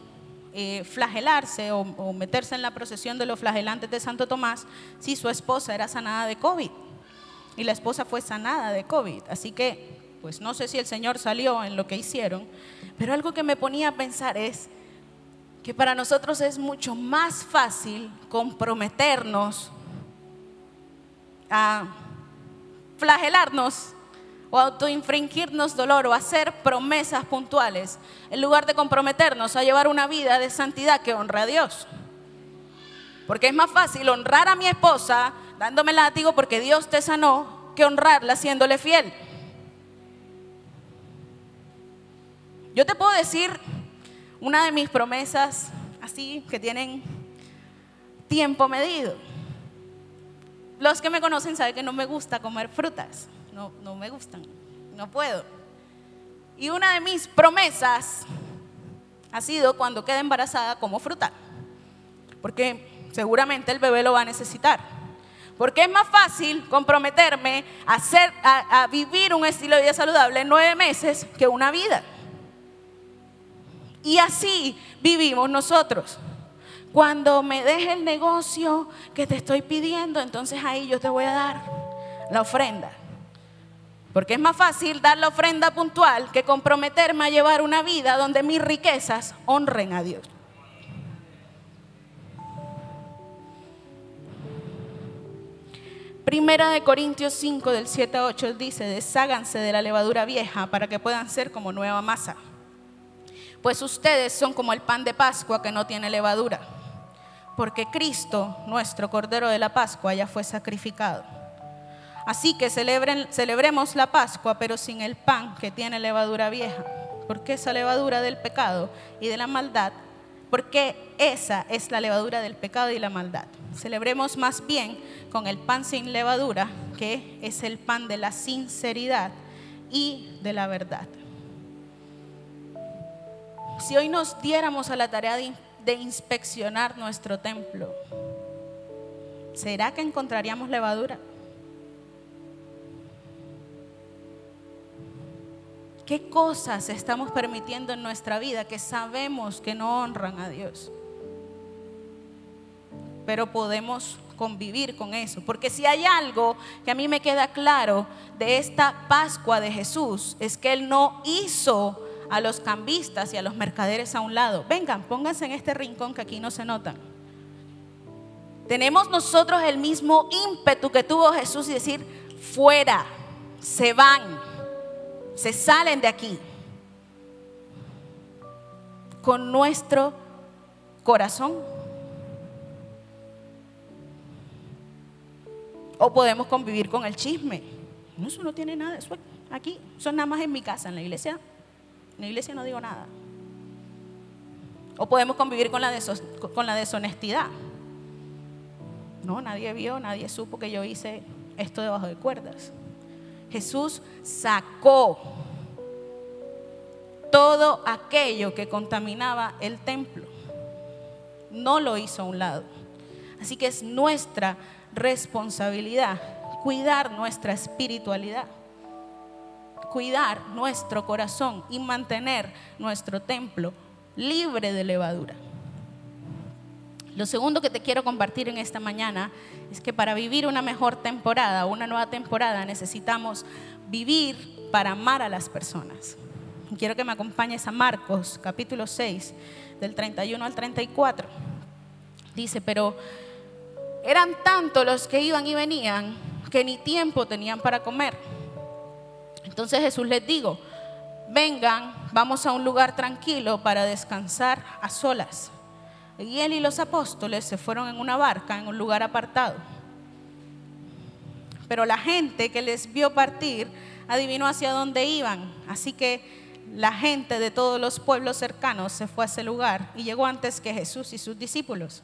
eh, 0.53 0.83
flagelarse 0.85 1.71
o, 1.71 2.13
meterse 2.13 2.57
en 2.57 2.63
la 2.63 2.73
procesión 2.73 3.19
de 3.19 3.27
los 3.27 3.39
flagelantes 3.39 3.89
de 3.91 4.01
Santo 4.01 4.27
Tomás 4.27 4.67
si 4.99 5.15
su 5.15 5.29
esposa 5.29 5.75
era 5.75 5.89
sanada 5.89 6.27
de 6.27 6.37
COVID. 6.37 6.71
Y 7.57 7.65
la 7.65 7.73
esposa 7.73 8.05
fue 8.05 8.21
sanada 8.21 8.73
de 8.73 8.85
COVID. 8.85 9.23
Así 9.29 9.53
que, 9.53 9.99
pues 10.23 10.41
no 10.41 10.55
sé 10.55 10.69
si 10.69 10.79
el 10.79 10.87
Señor 10.87 11.19
salió 11.19 11.63
en 11.63 11.77
lo 11.77 11.87
que 11.87 11.97
hicieron, 11.97 12.47
pero 12.99 13.15
algo 13.15 13.33
que 13.33 13.43
me 13.43 13.57
ponía 13.57 13.89
a 13.89 13.93
pensar 13.93 14.37
es 14.37 14.69
que 15.63 15.73
para 15.73 15.95
nosotros 15.95 16.41
es 16.41 16.59
mucho 16.59 16.95
más 16.95 17.45
fácil 17.45 18.11
comprometernos 18.29 19.71
a 21.49 21.85
flagelarnos 23.01 23.95
o 24.51 24.59
autoinfringirnos 24.59 25.75
dolor 25.75 26.07
o 26.07 26.13
hacer 26.13 26.53
promesas 26.63 27.25
puntuales, 27.25 27.99
en 28.31 28.41
lugar 28.41 28.67
de 28.67 28.75
comprometernos 28.75 29.57
a 29.57 29.65
llevar 29.65 29.89
una 29.89 30.07
vida 30.07 30.39
de 30.39 30.51
santidad 30.51 31.01
que 31.01 31.15
honra 31.15 31.43
a 31.43 31.47
Dios. 31.47 31.87
Porque 33.27 33.49
es 33.49 33.55
más 33.55 33.71
fácil 33.71 34.09
honrar 34.09 34.49
a 34.49 34.57
mi 34.57 34.67
esposa 34.67 35.33
dándome 35.59 35.93
látigo 35.93 36.35
porque 36.35 36.61
Dios 36.61 36.89
te 36.89 37.01
sanó 37.01 37.73
que 37.75 37.85
honrarla 37.85 38.37
siéndole 38.37 38.77
fiel. 38.77 39.13
Yo 42.75 42.85
te 42.85 42.95
puedo 42.95 43.13
decir 43.13 43.51
una 44.41 44.65
de 44.65 44.73
mis 44.73 44.89
promesas 44.89 45.69
así 46.03 46.45
que 46.51 46.59
tienen 46.59 47.03
tiempo 48.29 48.69
medido. 48.69 49.30
Los 50.81 51.01
que 51.01 51.11
me 51.11 51.21
conocen 51.21 51.57
saben 51.57 51.75
que 51.75 51.83
no 51.85 51.93
me 51.93 52.07
gusta 52.07 52.41
comer 52.41 52.69
frutas 52.69 53.29
no, 53.53 53.73
no 53.83 53.95
me 53.95 54.11
gustan, 54.11 54.47
no 54.97 55.11
puedo. 55.11 55.45
Y 56.57 56.71
una 56.71 56.95
de 56.95 57.01
mis 57.01 57.27
promesas 57.27 58.23
ha 59.33 59.41
sido 59.41 59.77
cuando 59.77 60.05
quede 60.05 60.19
embarazada 60.19 60.77
como 60.77 60.99
fruta, 60.99 61.33
porque 62.43 62.87
seguramente 63.13 63.73
el 63.73 63.79
bebé 63.79 64.03
lo 64.03 64.13
va 64.13 64.23
a 64.23 64.25
necesitar. 64.25 64.81
Porque 65.59 65.83
es 65.83 65.91
más 65.91 66.09
fácil 66.09 66.67
comprometerme 66.71 67.65
a, 67.87 67.97
hacer, 67.97 68.33
a, 68.43 68.83
a 68.83 68.87
vivir 68.87 69.35
un 69.35 69.45
estilo 69.45 69.77
de 69.77 69.83
vida 69.83 69.93
saludable 69.93 70.43
nueve 70.43 70.75
meses 70.75 71.27
que 71.37 71.47
una 71.47 71.71
vida. 71.71 72.03
Y 74.03 74.17
así 74.17 74.81
vivimos 75.03 75.51
nosotros. 75.51 76.19
Cuando 76.93 77.43
me 77.43 77.63
deje 77.63 77.93
el 77.93 78.05
negocio 78.05 78.89
que 79.15 79.27
te 79.27 79.37
estoy 79.37 79.63
pidiendo, 79.63 80.21
entonces 80.21 80.63
ahí 80.65 80.89
yo 80.89 80.99
te 80.99 81.09
voy 81.09 81.25
a 81.25 81.33
dar 81.33 81.63
la 82.31 82.41
ofrenda. 82.41 82.91
Porque 84.13 84.35
es 84.35 84.41
más 84.41 84.57
fácil 84.57 85.01
dar 85.01 85.17
la 85.19 85.29
ofrenda 85.29 85.71
puntual 85.71 86.33
que 86.33 86.43
comprometerme 86.43 87.27
a 87.27 87.31
llevar 87.31 87.63
una 87.63 87.83
vida 87.83 88.17
donde 88.17 88.43
mis 88.43 88.61
riquezas 88.61 89.35
honren 89.47 89.93
a 89.93 90.03
Dios. 90.03 90.23
Primera 96.25 96.71
de 96.71 96.83
Corintios 96.83 97.35
5 97.35 97.71
del 97.71 97.87
7 97.87 98.19
a 98.19 98.25
8 98.27 98.55
dice, 98.55 98.85
desháganse 98.85 99.59
de 99.59 99.73
la 99.73 99.83
levadura 99.83 100.25
vieja 100.25 100.67
para 100.67 100.89
que 100.89 100.99
puedan 100.99 101.31
ser 101.31 101.53
como 101.53 101.73
nueva 101.73 102.03
masa. 102.03 102.37
Pues 103.63 103.81
ustedes 103.83 104.33
son 104.33 104.53
como 104.53 104.73
el 104.73 104.81
pan 104.81 105.05
de 105.05 105.15
Pascua 105.15 105.63
que 105.63 105.73
no 105.73 105.87
tiene 105.87 106.09
levadura, 106.09 106.61
porque 107.61 107.85
Cristo, 107.85 108.57
nuestro 108.67 109.11
Cordero 109.11 109.47
de 109.47 109.59
la 109.59 109.69
Pascua, 109.69 110.15
ya 110.15 110.27
fue 110.27 110.43
sacrificado. 110.45 111.25
Así 112.25 112.57
que 112.57 112.71
celebremos 112.71 113.95
la 113.95 114.07
Pascua, 114.07 114.59
pero 114.59 114.79
sin 114.79 115.03
el 115.03 115.15
pan 115.15 115.55
que 115.57 115.71
tiene 115.71 115.99
levadura 115.99 116.49
vieja, 116.49 116.83
porque 117.29 117.53
esa 117.53 117.75
levadura 117.75 118.23
del 118.23 118.39
pecado 118.39 118.89
y 119.21 119.29
de 119.29 119.37
la 119.37 119.47
maldad 119.47 119.93
porque 120.49 120.97
esa 121.19 121.67
es 121.69 121.91
la 121.91 122.01
levadura 122.01 122.41
del 122.41 122.55
pecado 122.55 122.91
y 122.91 122.99
la 122.99 123.11
maldad. 123.11 123.45
Celebremos 123.77 124.39
más 124.39 124.67
bien 124.67 124.99
con 125.31 125.47
el 125.47 125.59
pan 125.59 125.85
sin 125.85 126.15
levadura, 126.15 126.69
que 126.97 127.39
es 127.43 127.63
el 127.63 127.79
pan 127.79 128.09
de 128.09 128.17
la 128.17 128.33
sinceridad 128.33 129.33
y 129.91 130.39
de 130.43 130.55
la 130.55 130.67
verdad. 130.67 131.07
Si 133.79 133.97
hoy 133.97 134.09
nos 134.09 134.41
diéramos 134.43 134.91
a 134.91 134.97
la 134.97 135.09
tarea 135.09 135.37
de, 135.37 135.53
de 135.85 135.95
inspeccionar 135.95 136.97
nuestro 136.99 137.39
templo, 137.39 137.93
¿será 139.55 139.93
que 139.93 140.01
encontraríamos 140.01 140.69
levadura? 140.69 141.19
¿Qué 146.07 146.29
cosas 146.29 146.89
estamos 146.89 147.31
permitiendo 147.31 147.93
en 147.93 148.03
nuestra 148.03 148.41
vida 148.41 148.65
que 148.65 148.81
sabemos 148.81 149.61
que 149.61 149.77
no 149.77 150.03
honran 150.03 150.41
a 150.41 150.49
Dios? 150.49 150.91
Pero 153.25 153.53
podemos 153.53 154.19
convivir 154.37 154.97
con 154.97 155.15
eso. 155.15 155.41
Porque 155.43 155.71
si 155.71 155.87
hay 155.87 156.05
algo 156.05 156.57
que 156.85 156.91
a 156.91 156.95
mí 156.95 157.07
me 157.07 157.21
queda 157.21 157.53
claro 157.53 158.07
de 158.39 158.57
esta 158.57 159.07
Pascua 159.07 159.61
de 159.61 159.71
Jesús, 159.71 160.37
es 160.41 160.57
que 160.57 160.73
Él 160.73 160.89
no 160.89 161.21
hizo 161.25 162.10
a 162.31 162.41
los 162.41 162.61
cambistas 162.61 163.35
y 163.35 163.37
a 163.37 163.43
los 163.43 163.55
mercaderes 163.57 164.15
a 164.15 164.21
un 164.21 164.35
lado. 164.35 164.65
Vengan, 164.69 165.03
pónganse 165.03 165.45
en 165.45 165.53
este 165.53 165.75
rincón 165.75 166.15
que 166.15 166.23
aquí 166.23 166.41
no 166.41 166.51
se 166.51 166.65
notan. 166.65 166.97
Tenemos 168.69 169.11
nosotros 169.11 169.63
el 169.63 169.79
mismo 169.79 170.29
ímpetu 170.49 170.91
que 170.91 171.03
tuvo 171.03 171.33
Jesús 171.33 171.69
y 171.69 171.75
decir, 171.75 172.05
fuera, 172.41 173.05
se 173.61 173.93
van 173.93 174.51
se 175.41 175.55
salen 175.55 176.03
de 176.03 176.07
aquí 176.07 176.39
con 179.23 179.51
nuestro 179.51 180.13
corazón. 181.03 181.55
O 185.97 186.13
podemos 186.13 186.47
convivir 186.47 186.91
con 186.91 187.07
el 187.07 187.17
chisme. 187.17 187.63
Eso 188.23 188.43
no 188.43 188.53
tiene 188.53 188.77
nada, 188.77 188.99
eso 188.99 189.17
aquí, 189.51 189.79
son 189.97 190.17
nada 190.17 190.27
más 190.27 190.43
en 190.43 190.53
mi 190.53 190.61
casa, 190.61 190.91
en 190.91 190.97
la 190.97 191.01
iglesia. 191.01 191.41
En 192.21 192.25
la 192.27 192.29
iglesia 192.29 192.55
no 192.55 192.65
digo 192.65 192.79
nada. 192.83 193.07
O 194.99 195.07
podemos 195.07 195.37
convivir 195.37 195.71
con 195.71 195.81
la, 195.81 195.91
con 196.55 196.67
la 196.67 196.75
deshonestidad. 196.75 197.47
No, 199.25 199.41
nadie 199.41 199.73
vio, 199.73 199.99
nadie 199.99 200.29
supo 200.29 200.59
que 200.59 200.71
yo 200.71 200.85
hice 200.85 201.23
esto 201.57 201.81
debajo 201.81 202.07
de 202.07 202.17
cuerdas. 202.17 202.73
Jesús 203.51 204.03
sacó 204.23 205.19
todo 207.33 207.83
aquello 207.87 208.53
que 208.53 208.69
contaminaba 208.69 209.55
el 209.61 209.79
templo. 209.79 210.27
No 211.51 211.81
lo 211.81 211.97
hizo 211.97 212.21
a 212.21 212.27
un 212.27 212.39
lado. 212.39 212.65
Así 213.41 213.57
que 213.57 213.67
es 213.67 213.83
nuestra 213.83 214.59
responsabilidad 214.93 216.21
cuidar 216.63 217.13
nuestra 217.13 217.55
espiritualidad, 217.55 218.45
cuidar 219.91 220.41
nuestro 220.55 221.07
corazón 221.07 221.65
y 221.69 221.79
mantener 221.79 222.51
nuestro 222.79 223.21
templo 223.21 223.73
libre 224.17 224.73
de 224.73 224.85
levadura. 224.85 225.35
Lo 227.17 227.27
segundo 227.27 227.61
que 227.61 227.71
te 227.71 227.81
quiero 227.81 228.05
compartir 228.05 228.49
en 228.49 228.57
esta 228.57 228.81
mañana 228.81 229.31
es 229.71 229.81
que 229.81 229.93
para 229.93 230.15
vivir 230.15 230.47
una 230.47 230.63
mejor 230.63 230.97
temporada, 230.97 231.67
una 231.67 231.87
nueva 231.87 232.07
temporada, 232.07 232.65
necesitamos 232.65 233.45
vivir 233.89 234.69
para 234.71 234.93
amar 234.93 235.21
a 235.21 235.29
las 235.29 235.49
personas. 235.49 236.17
Quiero 236.79 236.95
que 236.95 237.05
me 237.05 237.13
acompañes 237.13 237.67
a 237.67 237.73
Marcos, 237.73 238.39
capítulo 238.41 238.87
6, 238.87 239.35
del 239.81 239.95
31 239.95 240.45
al 240.45 240.55
34. 240.55 241.29
Dice, 242.35 242.61
pero 242.61 242.97
eran 244.05 244.31
tantos 244.45 244.87
los 244.87 245.09
que 245.09 245.21
iban 245.21 245.47
y 245.47 245.55
venían 245.55 246.15
que 246.51 246.65
ni 246.65 246.79
tiempo 246.79 247.27
tenían 247.27 247.61
para 247.61 247.83
comer. 247.83 248.15
Entonces 249.61 249.81
Jesús 249.81 250.07
les 250.07 250.27
dijo, 250.27 250.59
vengan, 251.29 251.95
vamos 252.13 252.47
a 252.47 252.53
un 252.53 252.65
lugar 252.65 252.97
tranquilo 252.97 253.63
para 253.63 253.85
descansar 253.85 254.65
a 254.81 254.89
solas. 254.89 255.51
Y 256.19 256.41
él 256.41 256.55
y 256.55 256.61
los 256.61 256.79
apóstoles 256.79 257.45
se 257.45 257.59
fueron 257.59 257.87
en 257.87 258.01
una 258.01 258.17
barca 258.17 258.57
en 258.57 258.69
un 258.69 258.79
lugar 258.79 259.03
apartado. 259.03 259.57
Pero 261.69 261.85
la 261.85 261.99
gente 261.99 262.51
que 262.51 262.63
les 262.63 262.91
vio 262.91 263.13
partir 263.13 263.69
adivinó 264.09 264.47
hacia 264.47 264.73
dónde 264.73 265.05
iban. 265.05 265.53
Así 265.69 265.93
que 265.93 266.25
la 266.75 266.95
gente 266.95 267.39
de 267.39 267.51
todos 267.51 267.79
los 267.79 268.01
pueblos 268.01 268.39
cercanos 268.39 268.93
se 268.93 269.09
fue 269.09 269.25
a 269.25 269.27
ese 269.27 269.45
lugar 269.45 269.91
y 269.95 270.05
llegó 270.05 270.25
antes 270.25 270.59
que 270.59 270.73
Jesús 270.73 271.13
y 271.13 271.19
sus 271.19 271.39
discípulos. 271.39 272.03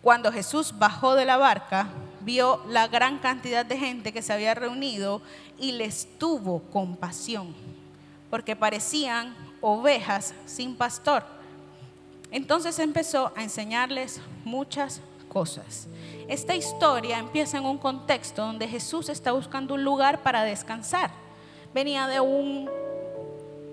Cuando 0.00 0.32
Jesús 0.32 0.72
bajó 0.78 1.14
de 1.14 1.26
la 1.26 1.36
barca, 1.36 1.88
vio 2.24 2.62
la 2.68 2.88
gran 2.88 3.18
cantidad 3.18 3.64
de 3.64 3.78
gente 3.78 4.12
que 4.12 4.22
se 4.22 4.32
había 4.32 4.54
reunido 4.54 5.22
y 5.58 5.72
les 5.72 6.18
tuvo 6.18 6.60
compasión, 6.72 7.54
porque 8.30 8.56
parecían 8.56 9.34
ovejas 9.60 10.34
sin 10.46 10.76
pastor 10.76 11.24
entonces 12.32 12.78
empezó 12.78 13.30
a 13.36 13.42
enseñarles 13.42 14.20
muchas 14.44 15.02
cosas. 15.28 15.86
Esta 16.28 16.54
historia 16.54 17.18
empieza 17.18 17.58
en 17.58 17.66
un 17.66 17.76
contexto 17.76 18.42
donde 18.42 18.66
Jesús 18.66 19.10
está 19.10 19.32
buscando 19.32 19.74
un 19.74 19.84
lugar 19.84 20.22
para 20.22 20.42
descansar. 20.42 21.10
Venía 21.74 22.06
de 22.06 22.20
un 22.20 22.70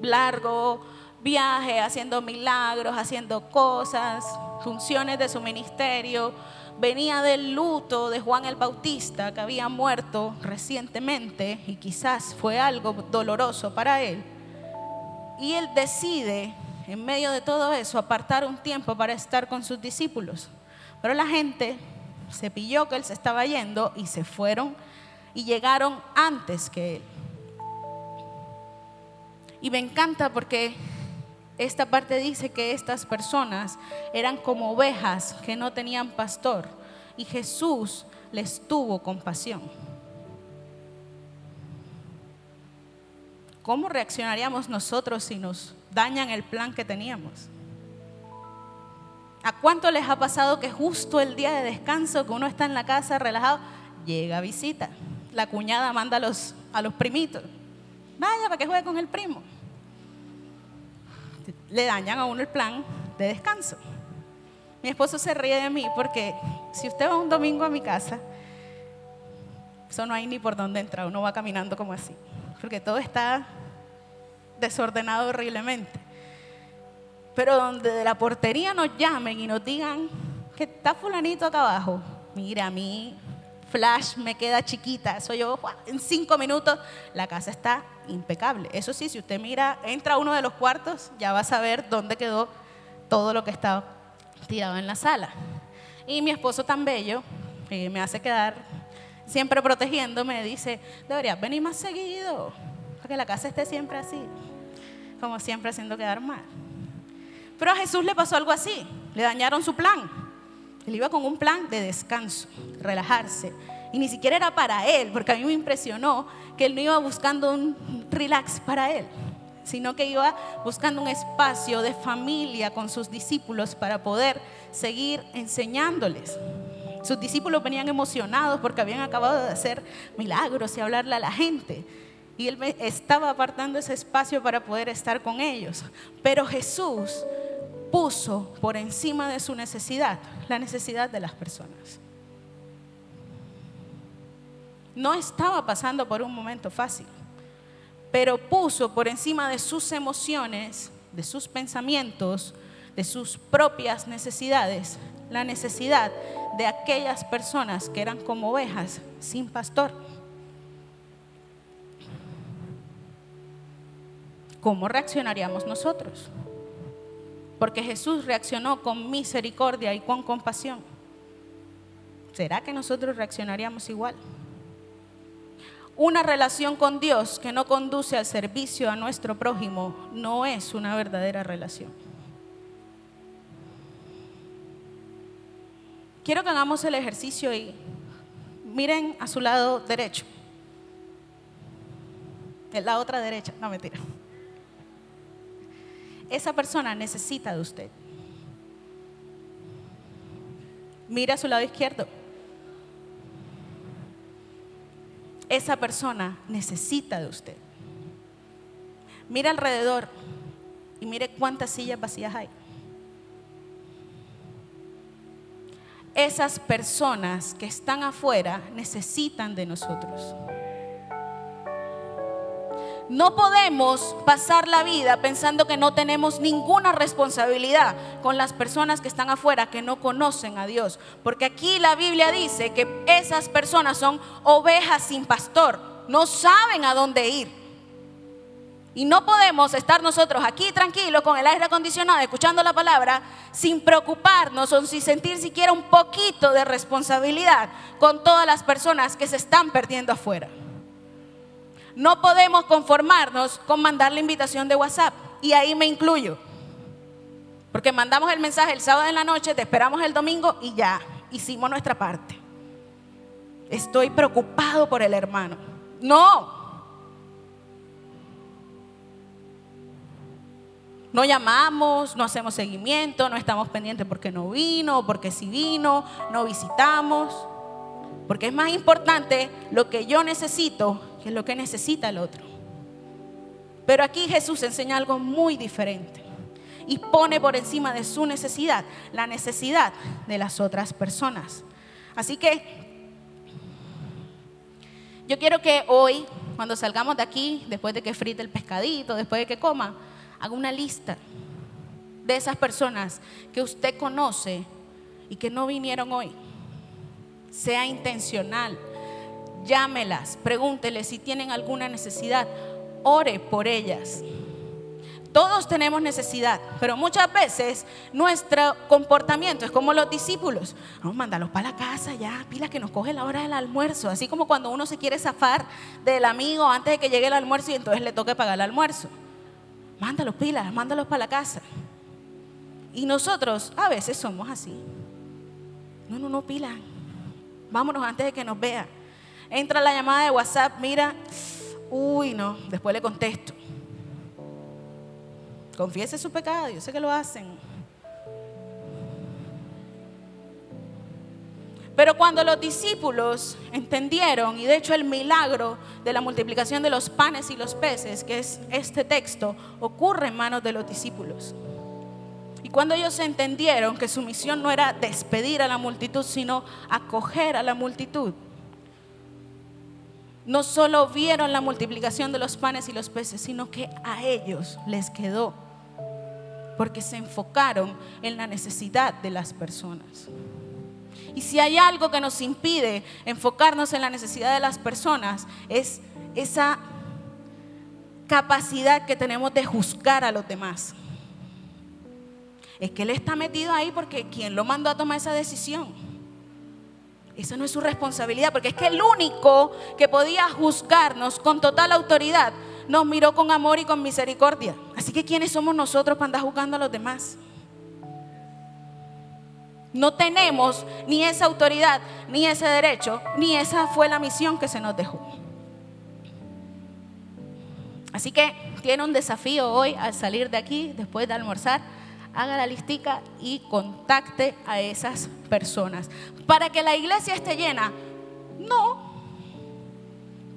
largo 0.01 0.81
viaje 1.23 1.79
haciendo 1.79 2.21
milagros, 2.21 2.97
haciendo 2.97 3.49
cosas, 3.49 4.25
funciones 4.61 5.17
de 5.17 5.29
su 5.29 5.39
ministerio. 5.39 6.33
Venía 6.79 7.21
del 7.21 7.55
luto 7.55 8.09
de 8.09 8.21
Juan 8.21 8.45
el 8.45 8.55
Bautista 8.55 9.33
que 9.33 9.41
había 9.41 9.67
muerto 9.67 10.33
recientemente 10.41 11.59
y 11.67 11.75
quizás 11.75 12.33
fue 12.33 12.57
algo 12.57 12.93
doloroso 13.11 13.75
para 13.75 14.01
él. 14.01 14.23
Y 15.41 15.53
él 15.53 15.69
decide 15.75 16.55
en 16.87 17.03
medio 17.03 17.31
de 17.31 17.41
todo 17.41 17.73
eso, 17.73 17.99
apartar 17.99 18.45
un 18.45 18.55
tiempo 18.55 18.95
para 18.95 19.11
estar 19.11 19.49
con 19.49 19.61
sus 19.61 19.79
discípulos. 19.81 20.47
Pero 21.01 21.13
la 21.13 21.27
gente 21.27 21.77
se 22.31 22.49
pilló 22.49 22.87
que 22.87 22.95
él 22.95 23.03
se 23.03 23.11
estaba 23.13 23.45
yendo 23.45 23.91
y 23.97 24.07
se 24.07 24.23
fueron 24.23 24.73
y 25.33 25.43
llegaron 25.43 25.99
antes 26.15 26.69
que 26.69 26.95
él. 26.95 27.01
Y 29.61 29.69
me 29.69 29.79
encanta 29.79 30.29
porque 30.29 30.73
esta 31.59 31.85
parte 31.85 32.17
dice 32.17 32.49
que 32.49 32.71
estas 32.71 33.05
personas 33.05 33.77
eran 34.13 34.37
como 34.37 34.71
ovejas 34.71 35.33
que 35.45 35.55
no 35.55 35.71
tenían 35.71 36.09
pastor 36.09 36.67
y 37.15 37.25
Jesús 37.25 38.05
les 38.31 38.59
tuvo 38.67 39.03
compasión. 39.03 39.61
¿Cómo 43.61 43.89
reaccionaríamos 43.89 44.67
nosotros 44.69 45.23
si 45.23 45.35
nos 45.35 45.75
dañan 45.91 46.29
el 46.29 46.43
plan 46.43 46.73
que 46.73 46.85
teníamos. 46.85 47.47
¿A 49.43 49.53
cuánto 49.53 49.89
les 49.89 50.07
ha 50.07 50.17
pasado 50.17 50.59
que 50.59 50.69
justo 50.69 51.19
el 51.19 51.35
día 51.35 51.51
de 51.51 51.63
descanso, 51.63 52.25
que 52.25 52.31
uno 52.31 52.45
está 52.45 52.65
en 52.65 52.73
la 52.73 52.85
casa 52.85 53.19
relajado, 53.19 53.59
llega 54.05 54.41
visita? 54.41 54.89
La 55.33 55.47
cuñada 55.47 55.93
manda 55.93 56.17
a 56.17 56.19
los, 56.19 56.55
a 56.73 56.81
los 56.81 56.93
primitos. 56.93 57.43
Vaya 58.17 58.43
para 58.43 58.57
que 58.57 58.65
juegue 58.65 58.83
con 58.83 58.97
el 58.97 59.07
primo. 59.07 59.41
Le 61.69 61.85
dañan 61.85 62.19
a 62.19 62.25
uno 62.25 62.41
el 62.41 62.47
plan 62.47 62.83
de 63.17 63.27
descanso. 63.27 63.77
Mi 64.81 64.89
esposo 64.89 65.17
se 65.19 65.33
ríe 65.33 65.61
de 65.61 65.69
mí 65.69 65.85
porque 65.95 66.33
si 66.73 66.87
usted 66.87 67.09
va 67.09 67.17
un 67.17 67.29
domingo 67.29 67.65
a 67.65 67.69
mi 67.69 67.81
casa, 67.81 68.19
eso 69.89 70.05
no 70.05 70.13
hay 70.13 70.27
ni 70.27 70.39
por 70.39 70.55
dónde 70.55 70.79
entrar, 70.79 71.07
uno 71.07 71.21
va 71.21 71.33
caminando 71.33 71.75
como 71.75 71.93
así, 71.93 72.15
porque 72.61 72.79
todo 72.79 72.97
está 72.97 73.47
desordenado 74.59 75.29
horriblemente. 75.29 75.99
Pero 77.35 77.55
donde 77.55 77.91
de 77.91 78.03
la 78.03 78.15
portería 78.15 78.73
nos 78.73 78.95
llamen 78.97 79.39
y 79.39 79.47
nos 79.47 79.63
digan 79.63 80.09
que 80.55 80.65
está 80.65 80.93
fulanito 80.93 81.45
acá 81.45 81.61
abajo, 81.61 82.01
mira, 82.35 82.67
a 82.67 82.69
mí 82.69 83.17
flash 83.71 84.15
me 84.17 84.35
queda 84.35 84.63
chiquita, 84.63 85.19
soy 85.19 85.39
yo, 85.39 85.59
en 85.85 85.99
cinco 85.99 86.37
minutos 86.37 86.79
la 87.13 87.27
casa 87.27 87.51
está 87.51 87.83
impecable. 88.09 88.69
Eso 88.73 88.93
sí, 88.93 89.09
si 89.09 89.19
usted 89.19 89.39
mira, 89.39 89.79
entra 89.83 90.15
a 90.15 90.17
uno 90.17 90.33
de 90.33 90.41
los 90.41 90.53
cuartos, 90.53 91.11
ya 91.19 91.33
va 91.33 91.39
a 91.39 91.43
saber 91.43 91.89
dónde 91.89 92.15
quedó 92.15 92.49
todo 93.07 93.33
lo 93.33 93.43
que 93.43 93.51
está 93.51 93.83
tirado 94.47 94.77
en 94.77 94.87
la 94.87 94.95
sala. 94.95 95.29
Y 96.07 96.21
mi 96.21 96.31
esposo 96.31 96.63
tan 96.63 96.85
bello, 96.85 97.23
que 97.67 97.89
me 97.89 98.01
hace 98.01 98.19
quedar 98.19 98.55
siempre 99.25 99.61
protegiéndome, 99.61 100.43
dice, 100.43 100.79
deberías 101.07 101.39
venir 101.39 101.61
más 101.61 101.77
seguido, 101.77 102.51
para 102.97 103.07
que 103.07 103.17
la 103.17 103.25
casa 103.25 103.47
esté 103.47 103.65
siempre 103.65 103.97
así 103.97 104.19
como 105.19 105.39
siempre 105.39 105.69
haciendo 105.69 105.97
quedar 105.97 106.21
mal. 106.21 106.41
Pero 107.57 107.71
a 107.71 107.75
Jesús 107.75 108.03
le 108.03 108.15
pasó 108.15 108.35
algo 108.35 108.51
así, 108.51 108.87
le 109.15 109.23
dañaron 109.23 109.63
su 109.63 109.75
plan. 109.75 110.09
Él 110.85 110.95
iba 110.95 111.09
con 111.09 111.25
un 111.25 111.37
plan 111.37 111.69
de 111.69 111.81
descanso, 111.81 112.47
relajarse. 112.79 113.53
Y 113.91 113.99
ni 113.99 114.07
siquiera 114.07 114.35
era 114.35 114.53
para 114.53 114.87
él, 114.87 115.09
porque 115.11 115.31
a 115.31 115.35
mí 115.35 115.43
me 115.43 115.53
impresionó 115.53 116.27
que 116.57 116.65
él 116.65 116.75
no 116.75 116.81
iba 116.81 116.97
buscando 116.99 117.51
un 117.53 118.05
relax 118.11 118.59
para 118.59 118.91
él, 118.91 119.05
sino 119.63 119.95
que 119.95 120.05
iba 120.05 120.35
buscando 120.63 121.01
un 121.01 121.07
espacio 121.07 121.81
de 121.81 121.93
familia 121.93 122.71
con 122.71 122.89
sus 122.89 123.09
discípulos 123.09 123.75
para 123.75 124.03
poder 124.03 124.39
seguir 124.71 125.23
enseñándoles. 125.33 126.37
Sus 127.03 127.19
discípulos 127.19 127.63
venían 127.63 127.87
emocionados 127.87 128.59
porque 128.59 128.81
habían 128.81 129.01
acabado 129.01 129.43
de 129.45 129.51
hacer 129.51 129.81
milagros 130.17 130.77
y 130.77 130.81
hablarle 130.81 131.15
a 131.15 131.19
la 131.19 131.31
gente. 131.31 131.83
Y 132.37 132.47
él 132.47 132.75
estaba 132.79 133.29
apartando 133.29 133.79
ese 133.79 133.93
espacio 133.93 134.41
para 134.41 134.63
poder 134.63 134.89
estar 134.89 135.21
con 135.21 135.39
ellos. 135.39 135.83
Pero 136.21 136.45
Jesús 136.45 137.25
puso 137.91 138.53
por 138.61 138.77
encima 138.77 139.29
de 139.29 139.39
su 139.39 139.55
necesidad 139.55 140.19
la 140.47 140.59
necesidad 140.59 141.09
de 141.09 141.19
las 141.19 141.33
personas. 141.33 141.99
No 144.99 145.13
estaba 145.13 145.65
pasando 145.65 146.05
por 146.05 146.21
un 146.21 146.33
momento 146.33 146.69
fácil, 146.69 147.05
pero 148.11 148.37
puso 148.37 148.93
por 148.93 149.07
encima 149.07 149.47
de 149.47 149.57
sus 149.57 149.93
emociones, 149.93 150.91
de 151.13 151.23
sus 151.23 151.47
pensamientos, 151.47 152.53
de 152.97 153.05
sus 153.05 153.37
propias 153.37 154.09
necesidades, 154.09 154.99
la 155.29 155.45
necesidad 155.45 156.11
de 156.57 156.65
aquellas 156.65 157.23
personas 157.23 157.87
que 157.87 158.01
eran 158.01 158.17
como 158.17 158.51
ovejas 158.51 158.99
sin 159.21 159.47
pastor. 159.47 159.91
¿Cómo 164.59 164.89
reaccionaríamos 164.89 165.65
nosotros? 165.65 166.27
Porque 167.57 167.83
Jesús 167.83 168.25
reaccionó 168.25 168.81
con 168.81 169.09
misericordia 169.09 169.93
y 169.93 170.01
con 170.01 170.23
compasión. 170.23 170.81
¿Será 172.33 172.59
que 172.59 172.73
nosotros 172.73 173.15
reaccionaríamos 173.15 173.89
igual? 173.89 174.15
Una 175.99 176.23
relación 176.23 176.77
con 176.77 177.01
Dios 177.01 177.39
que 177.39 177.51
no 177.51 177.65
conduce 177.65 178.15
al 178.15 178.25
servicio 178.25 178.89
a 178.89 178.95
nuestro 178.95 179.37
prójimo 179.37 179.93
no 180.13 180.45
es 180.45 180.73
una 180.73 180.95
verdadera 180.95 181.43
relación. 181.43 181.91
Quiero 186.23 186.41
que 186.41 186.49
hagamos 186.49 186.85
el 186.85 186.95
ejercicio 186.95 187.53
y 187.53 187.75
miren 188.63 189.17
a 189.19 189.27
su 189.27 189.41
lado 189.41 189.81
derecho. 189.81 190.25
En 192.71 192.85
la 192.85 192.99
otra 192.99 193.19
derecha, 193.19 193.51
no 193.59 193.69
mentira 193.69 193.99
esa 196.29 196.53
persona 196.53 196.93
necesita 196.95 197.53
de 197.53 197.59
usted. 197.59 197.89
Mira 201.07 201.33
a 201.33 201.37
su 201.37 201.47
lado 201.47 201.63
izquierdo. 201.63 202.07
Esa 205.49 205.75
persona 205.75 206.37
necesita 206.47 207.19
de 207.19 207.27
usted. 207.27 207.55
Mira 209.27 209.49
alrededor 209.49 210.07
y 210.99 211.05
mire 211.05 211.29
cuántas 211.29 211.71
sillas 211.71 211.99
vacías 211.99 212.33
hay. 212.35 212.47
Esas 216.15 216.59
personas 216.59 217.53
que 217.53 217.65
están 217.65 218.03
afuera 218.03 218.61
necesitan 218.75 219.55
de 219.55 219.65
nosotros. 219.65 220.35
No 223.09 223.35
podemos 223.35 224.15
pasar 224.23 224.67
la 224.67 224.83
vida 224.83 225.17
pensando 225.17 225.65
que 225.65 225.77
no 225.77 225.95
tenemos 225.95 226.39
ninguna 226.39 226.91
responsabilidad 226.91 227.95
con 228.21 228.37
las 228.37 228.53
personas 228.53 229.01
que 229.01 229.07
están 229.07 229.31
afuera 229.31 229.71
que 229.71 229.81
no 229.81 229.99
conocen 229.99 230.59
a 230.59 230.67
Dios. 230.67 230.99
Porque 231.23 231.45
aquí 231.45 231.79
la 231.79 231.95
Biblia 231.95 232.31
dice 232.31 232.71
que 232.71 232.87
esas 233.07 233.49
personas 233.49 233.97
son 233.97 234.21
ovejas 234.43 235.01
sin 235.01 235.25
pastor, 235.25 235.79
no 236.07 236.27
saben 236.27 236.85
a 236.85 236.93
dónde 236.93 237.27
ir. 237.29 237.59
Y 238.93 239.05
no 239.05 239.25
podemos 239.25 239.73
estar 239.73 240.03
nosotros 240.03 240.43
aquí 240.45 240.71
tranquilos 240.71 241.23
con 241.23 241.35
el 241.35 241.47
aire 241.47 241.65
acondicionado, 241.65 242.19
escuchando 242.19 242.61
la 242.61 242.73
palabra, 242.73 243.23
sin 243.51 243.81
preocuparnos 243.81 244.71
o 244.71 244.85
sin 244.85 245.01
sentir 245.01 245.37
siquiera 245.37 245.71
un 245.71 245.83
poquito 245.83 246.51
de 246.51 246.63
responsabilidad 246.63 247.69
con 247.97 248.23
todas 248.23 248.45
las 248.45 248.61
personas 248.61 249.15
que 249.15 249.27
se 249.27 249.37
están 249.37 249.71
perdiendo 249.71 250.13
afuera. 250.13 250.47
No 251.95 252.21
podemos 252.21 252.65
conformarnos 252.65 253.59
con 253.67 253.81
mandar 253.81 254.11
la 254.11 254.19
invitación 254.19 254.67
de 254.67 254.75
WhatsApp. 254.75 255.13
Y 255.41 255.53
ahí 255.53 255.75
me 255.75 255.85
incluyo. 255.85 256.37
Porque 257.71 257.91
mandamos 257.91 258.31
el 258.31 258.39
mensaje 258.39 258.73
el 258.73 258.81
sábado 258.81 259.07
en 259.07 259.15
la 259.15 259.23
noche, 259.23 259.53
te 259.53 259.61
esperamos 259.61 260.01
el 260.01 260.13
domingo 260.13 260.57
y 260.61 260.73
ya, 260.73 260.99
hicimos 261.31 261.69
nuestra 261.69 261.97
parte. 261.97 262.37
Estoy 263.69 264.09
preocupado 264.09 264.89
por 264.89 265.01
el 265.01 265.13
hermano. 265.13 265.55
No. 266.01 266.57
No 271.11 271.25
llamamos, 271.25 272.15
no 272.15 272.23
hacemos 272.23 272.53
seguimiento, 272.53 273.29
no 273.29 273.35
estamos 273.35 273.69
pendientes 273.69 274.05
porque 274.07 274.31
no 274.31 274.49
vino, 274.49 275.05
porque 275.05 275.31
si 275.31 275.47
vino, 275.47 276.03
no 276.31 276.45
visitamos. 276.45 277.33
Porque 278.27 278.47
es 278.47 278.53
más 278.53 278.69
importante 278.69 279.49
lo 279.71 279.89
que 279.89 280.05
yo 280.05 280.23
necesito 280.23 281.01
que 281.21 281.29
es 281.29 281.35
lo 281.35 281.45
que 281.45 281.55
necesita 281.55 282.09
el 282.09 282.17
otro. 282.17 282.43
Pero 283.85 284.03
aquí 284.03 284.27
Jesús 284.27 284.61
enseña 284.63 284.97
algo 284.97 285.17
muy 285.19 285.57
diferente 285.57 286.23
y 286.87 286.97
pone 286.97 287.39
por 287.39 287.55
encima 287.55 287.93
de 287.93 288.03
su 288.03 288.25
necesidad 288.25 288.85
la 289.13 289.27
necesidad 289.27 289.93
de 290.27 290.37
las 290.37 290.59
otras 290.59 290.93
personas. 290.93 291.63
Así 292.15 292.37
que 292.37 292.63
yo 295.27 295.37
quiero 295.37 295.61
que 295.61 295.83
hoy, 295.87 296.25
cuando 296.55 296.75
salgamos 296.75 297.15
de 297.15 297.23
aquí, 297.23 297.63
después 297.69 297.93
de 297.93 298.01
que 298.01 298.13
frite 298.13 298.41
el 298.41 298.49
pescadito, 298.49 299.15
después 299.15 299.39
de 299.39 299.45
que 299.45 299.59
coma, 299.59 299.95
haga 300.39 300.53
una 300.53 300.71
lista 300.71 301.17
de 302.25 302.35
esas 302.35 302.55
personas 302.55 303.21
que 303.53 303.61
usted 303.61 303.97
conoce 303.97 304.63
y 305.29 305.35
que 305.35 305.49
no 305.49 305.67
vinieron 305.67 306.11
hoy. 306.11 306.31
Sea 307.51 307.85
intencional 307.85 308.77
llámelas, 309.65 310.37
pregúntele 310.43 311.03
si 311.03 311.19
tienen 311.19 311.51
alguna 311.51 311.89
necesidad, 311.89 312.47
ore 313.03 313.39
por 313.39 313.67
ellas. 313.67 314.23
Todos 315.31 315.67
tenemos 315.67 316.01
necesidad, 316.01 316.59
pero 316.79 316.97
muchas 316.97 317.31
veces 317.31 317.85
nuestro 318.11 318.75
comportamiento 318.87 319.63
es 319.63 319.69
como 319.69 319.93
los 319.93 320.09
discípulos. 320.09 320.75
Vamos, 320.99 321.15
mándalos 321.15 321.51
para 321.51 321.69
la 321.69 321.75
casa 321.75 322.15
ya, 322.15 322.45
pila 322.49 322.67
que 322.67 322.79
nos 322.79 322.89
coge 322.89 323.13
la 323.13 323.23
hora 323.25 323.43
del 323.43 323.53
almuerzo. 323.53 324.09
Así 324.09 324.27
como 324.27 324.47
cuando 324.47 324.71
uno 324.71 324.87
se 324.87 324.97
quiere 324.97 325.19
zafar 325.19 325.65
del 326.03 326.25
amigo 326.25 326.65
antes 326.65 326.93
de 326.93 326.97
que 326.97 327.09
llegue 327.09 327.27
el 327.27 327.33
almuerzo 327.33 327.69
y 327.69 327.75
entonces 327.75 328.01
le 328.01 328.11
toque 328.11 328.33
pagar 328.33 328.55
el 328.55 328.61
almuerzo. 328.61 329.07
Mándalos 329.99 330.33
pilas, 330.33 330.73
mándalos 330.73 331.05
para 331.05 331.19
la 331.19 331.27
casa. 331.27 331.61
Y 332.91 333.05
nosotros 333.05 333.71
a 333.77 333.87
veces 333.87 334.17
somos 334.17 334.49
así. 334.49 334.73
No, 336.09 336.17
no, 336.17 336.27
no, 336.27 336.41
pila. 336.41 336.71
Vámonos 337.69 338.03
antes 338.03 338.25
de 338.25 338.31
que 338.31 338.43
nos 338.43 338.59
vea. 338.59 338.87
Entra 339.49 339.81
la 339.81 339.93
llamada 339.93 340.25
de 340.25 340.31
WhatsApp, 340.31 340.73
mira, 340.79 341.13
uy, 341.89 342.33
no, 342.33 342.57
después 342.69 342.93
le 342.93 343.01
contesto. 343.01 343.53
Confiese 345.75 346.17
su 346.17 346.29
pecado, 346.29 346.69
yo 346.69 346.81
sé 346.81 346.91
que 346.91 346.99
lo 346.99 347.09
hacen. 347.09 347.57
Pero 351.95 352.15
cuando 352.15 352.43
los 352.45 352.61
discípulos 352.61 353.57
entendieron, 353.73 354.57
y 354.57 354.65
de 354.65 354.77
hecho 354.77 354.93
el 354.93 355.03
milagro 355.03 355.77
de 356.03 356.13
la 356.13 356.21
multiplicación 356.21 356.81
de 356.81 356.89
los 356.89 357.09
panes 357.09 357.49
y 357.49 357.57
los 357.57 357.75
peces, 357.75 358.23
que 358.23 358.39
es 358.39 358.59
este 358.69 359.03
texto, 359.03 359.55
ocurre 359.81 360.27
en 360.27 360.37
manos 360.37 360.63
de 360.63 360.71
los 360.71 360.87
discípulos. 360.87 361.55
Y 362.63 362.69
cuando 362.69 362.95
ellos 362.95 363.19
entendieron 363.19 363.97
que 363.97 364.07
su 364.07 364.21
misión 364.21 364.61
no 364.61 364.71
era 364.71 364.93
despedir 364.93 365.61
a 365.61 365.67
la 365.67 365.77
multitud, 365.77 366.23
sino 366.23 366.63
acoger 366.89 367.57
a 367.57 367.63
la 367.63 367.73
multitud, 367.73 368.33
no 370.49 370.63
solo 370.63 371.07
vieron 371.09 371.53
la 371.53 371.61
multiplicación 371.61 372.31
de 372.31 372.39
los 372.39 372.57
panes 372.57 372.89
y 372.89 372.91
los 372.91 373.07
peces, 373.07 373.39
sino 373.39 373.69
que 373.69 373.87
a 374.03 374.23
ellos 374.23 374.79
les 374.87 375.11
quedó, 375.11 375.53
porque 376.75 377.03
se 377.03 377.17
enfocaron 377.17 377.95
en 378.23 378.35
la 378.35 378.47
necesidad 378.47 379.13
de 379.13 379.29
las 379.29 379.53
personas. 379.53 380.27
Y 381.35 381.41
si 381.41 381.59
hay 381.59 381.77
algo 381.77 382.09
que 382.09 382.19
nos 382.19 382.41
impide 382.41 383.03
enfocarnos 383.25 383.93
en 383.93 384.01
la 384.01 384.09
necesidad 384.09 384.51
de 384.55 384.59
las 384.59 384.79
personas, 384.79 385.45
es 385.69 386.01
esa 386.33 386.79
capacidad 388.25 389.05
que 389.05 389.15
tenemos 389.15 389.53
de 389.53 389.63
juzgar 389.63 390.23
a 390.23 390.31
los 390.31 390.47
demás. 390.47 390.95
Es 392.79 392.89
que 392.89 393.03
Él 393.03 393.11
está 393.11 393.35
metido 393.35 393.71
ahí 393.71 393.91
porque 393.91 394.27
quien 394.29 394.55
lo 394.55 394.65
mandó 394.65 394.89
a 394.89 394.97
tomar 394.97 395.17
esa 395.17 395.31
decisión. 395.31 396.08
Esa 397.39 397.55
no 397.55 397.63
es 397.63 397.71
su 397.71 397.79
responsabilidad, 397.79 398.51
porque 398.51 398.67
es 398.67 398.73
que 398.73 398.87
el 398.87 399.01
único 399.01 399.71
que 399.97 400.09
podía 400.09 400.49
juzgarnos 400.49 401.39
con 401.39 401.61
total 401.61 401.93
autoridad 401.93 402.51
nos 402.89 403.05
miró 403.05 403.33
con 403.33 403.49
amor 403.49 403.79
y 403.79 403.85
con 403.85 404.03
misericordia. 404.03 404.75
Así 404.97 405.13
que 405.13 405.23
¿quiénes 405.23 405.53
somos 405.53 405.73
nosotros 405.73 406.17
para 406.17 406.25
andar 406.25 406.41
juzgando 406.41 406.75
a 406.75 406.79
los 406.79 406.91
demás? 406.91 407.37
No 409.93 410.13
tenemos 410.15 410.85
ni 411.07 411.23
esa 411.23 411.45
autoridad, 411.45 412.01
ni 412.27 412.45
ese 412.45 412.65
derecho, 412.65 413.21
ni 413.37 413.55
esa 413.55 413.87
fue 413.87 414.09
la 414.09 414.19
misión 414.19 414.59
que 414.59 414.67
se 414.67 414.81
nos 414.81 414.97
dejó. 414.97 415.17
Así 418.11 418.33
que 418.33 418.53
tiene 418.81 419.05
un 419.05 419.13
desafío 419.13 419.71
hoy 419.71 419.95
al 419.97 420.13
salir 420.13 420.49
de 420.49 420.57
aquí, 420.57 420.91
después 420.97 421.25
de 421.25 421.35
almorzar, 421.35 421.79
haga 422.33 422.57
la 422.57 422.67
listica 422.67 423.21
y 423.39 423.59
contacte 423.69 424.55
a 424.65 424.79
esas 424.79 425.29
personas. 425.49 426.09
Para 426.45 426.69
que 426.69 426.83
la 426.83 426.95
iglesia 426.95 427.35
esté 427.35 427.55
llena, 427.55 427.91
no. 428.57 429.09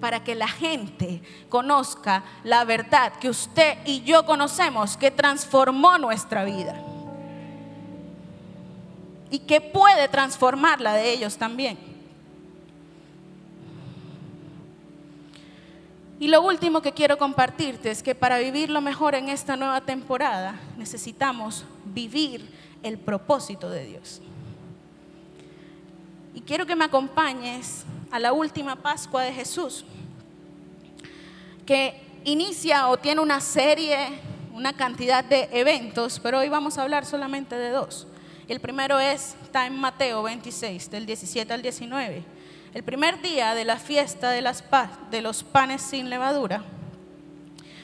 Para 0.00 0.24
que 0.24 0.34
la 0.34 0.48
gente 0.48 1.22
conozca 1.48 2.24
la 2.44 2.64
verdad 2.64 3.12
que 3.14 3.28
usted 3.28 3.78
y 3.84 4.02
yo 4.02 4.26
conocemos, 4.26 4.96
que 4.96 5.10
transformó 5.10 5.98
nuestra 5.98 6.44
vida. 6.44 6.74
Y 9.30 9.40
que 9.40 9.60
puede 9.60 10.08
transformar 10.08 10.80
la 10.80 10.94
de 10.94 11.12
ellos 11.12 11.36
también. 11.36 11.91
Y 16.22 16.28
lo 16.28 16.40
último 16.40 16.82
que 16.82 16.92
quiero 16.92 17.18
compartirte 17.18 17.90
es 17.90 18.00
que 18.00 18.14
para 18.14 18.38
vivir 18.38 18.70
lo 18.70 18.80
mejor 18.80 19.16
en 19.16 19.28
esta 19.28 19.56
nueva 19.56 19.80
temporada 19.80 20.54
necesitamos 20.78 21.64
vivir 21.84 22.48
el 22.84 22.96
propósito 22.96 23.68
de 23.68 23.86
Dios. 23.86 24.22
Y 26.32 26.40
quiero 26.42 26.64
que 26.64 26.76
me 26.76 26.84
acompañes 26.84 27.84
a 28.12 28.20
la 28.20 28.32
última 28.32 28.76
Pascua 28.76 29.24
de 29.24 29.32
Jesús, 29.32 29.84
que 31.66 32.00
inicia 32.22 32.86
o 32.86 32.96
tiene 32.98 33.20
una 33.20 33.40
serie, 33.40 34.20
una 34.52 34.74
cantidad 34.74 35.24
de 35.24 35.48
eventos, 35.50 36.20
pero 36.20 36.38
hoy 36.38 36.48
vamos 36.48 36.78
a 36.78 36.82
hablar 36.82 37.04
solamente 37.04 37.56
de 37.56 37.70
dos. 37.70 38.06
El 38.46 38.60
primero 38.60 39.00
es, 39.00 39.34
está 39.42 39.66
en 39.66 39.74
Mateo 39.74 40.22
26, 40.22 40.88
del 40.88 41.04
17 41.04 41.52
al 41.52 41.62
19 41.62 42.41
el 42.74 42.82
primer 42.82 43.20
día 43.20 43.54
de 43.54 43.64
la 43.64 43.76
fiesta 43.76 44.30
de, 44.30 45.22
los 45.22 45.42
panes 45.42 45.82
sin 45.82 46.08
levadura, 46.08 46.62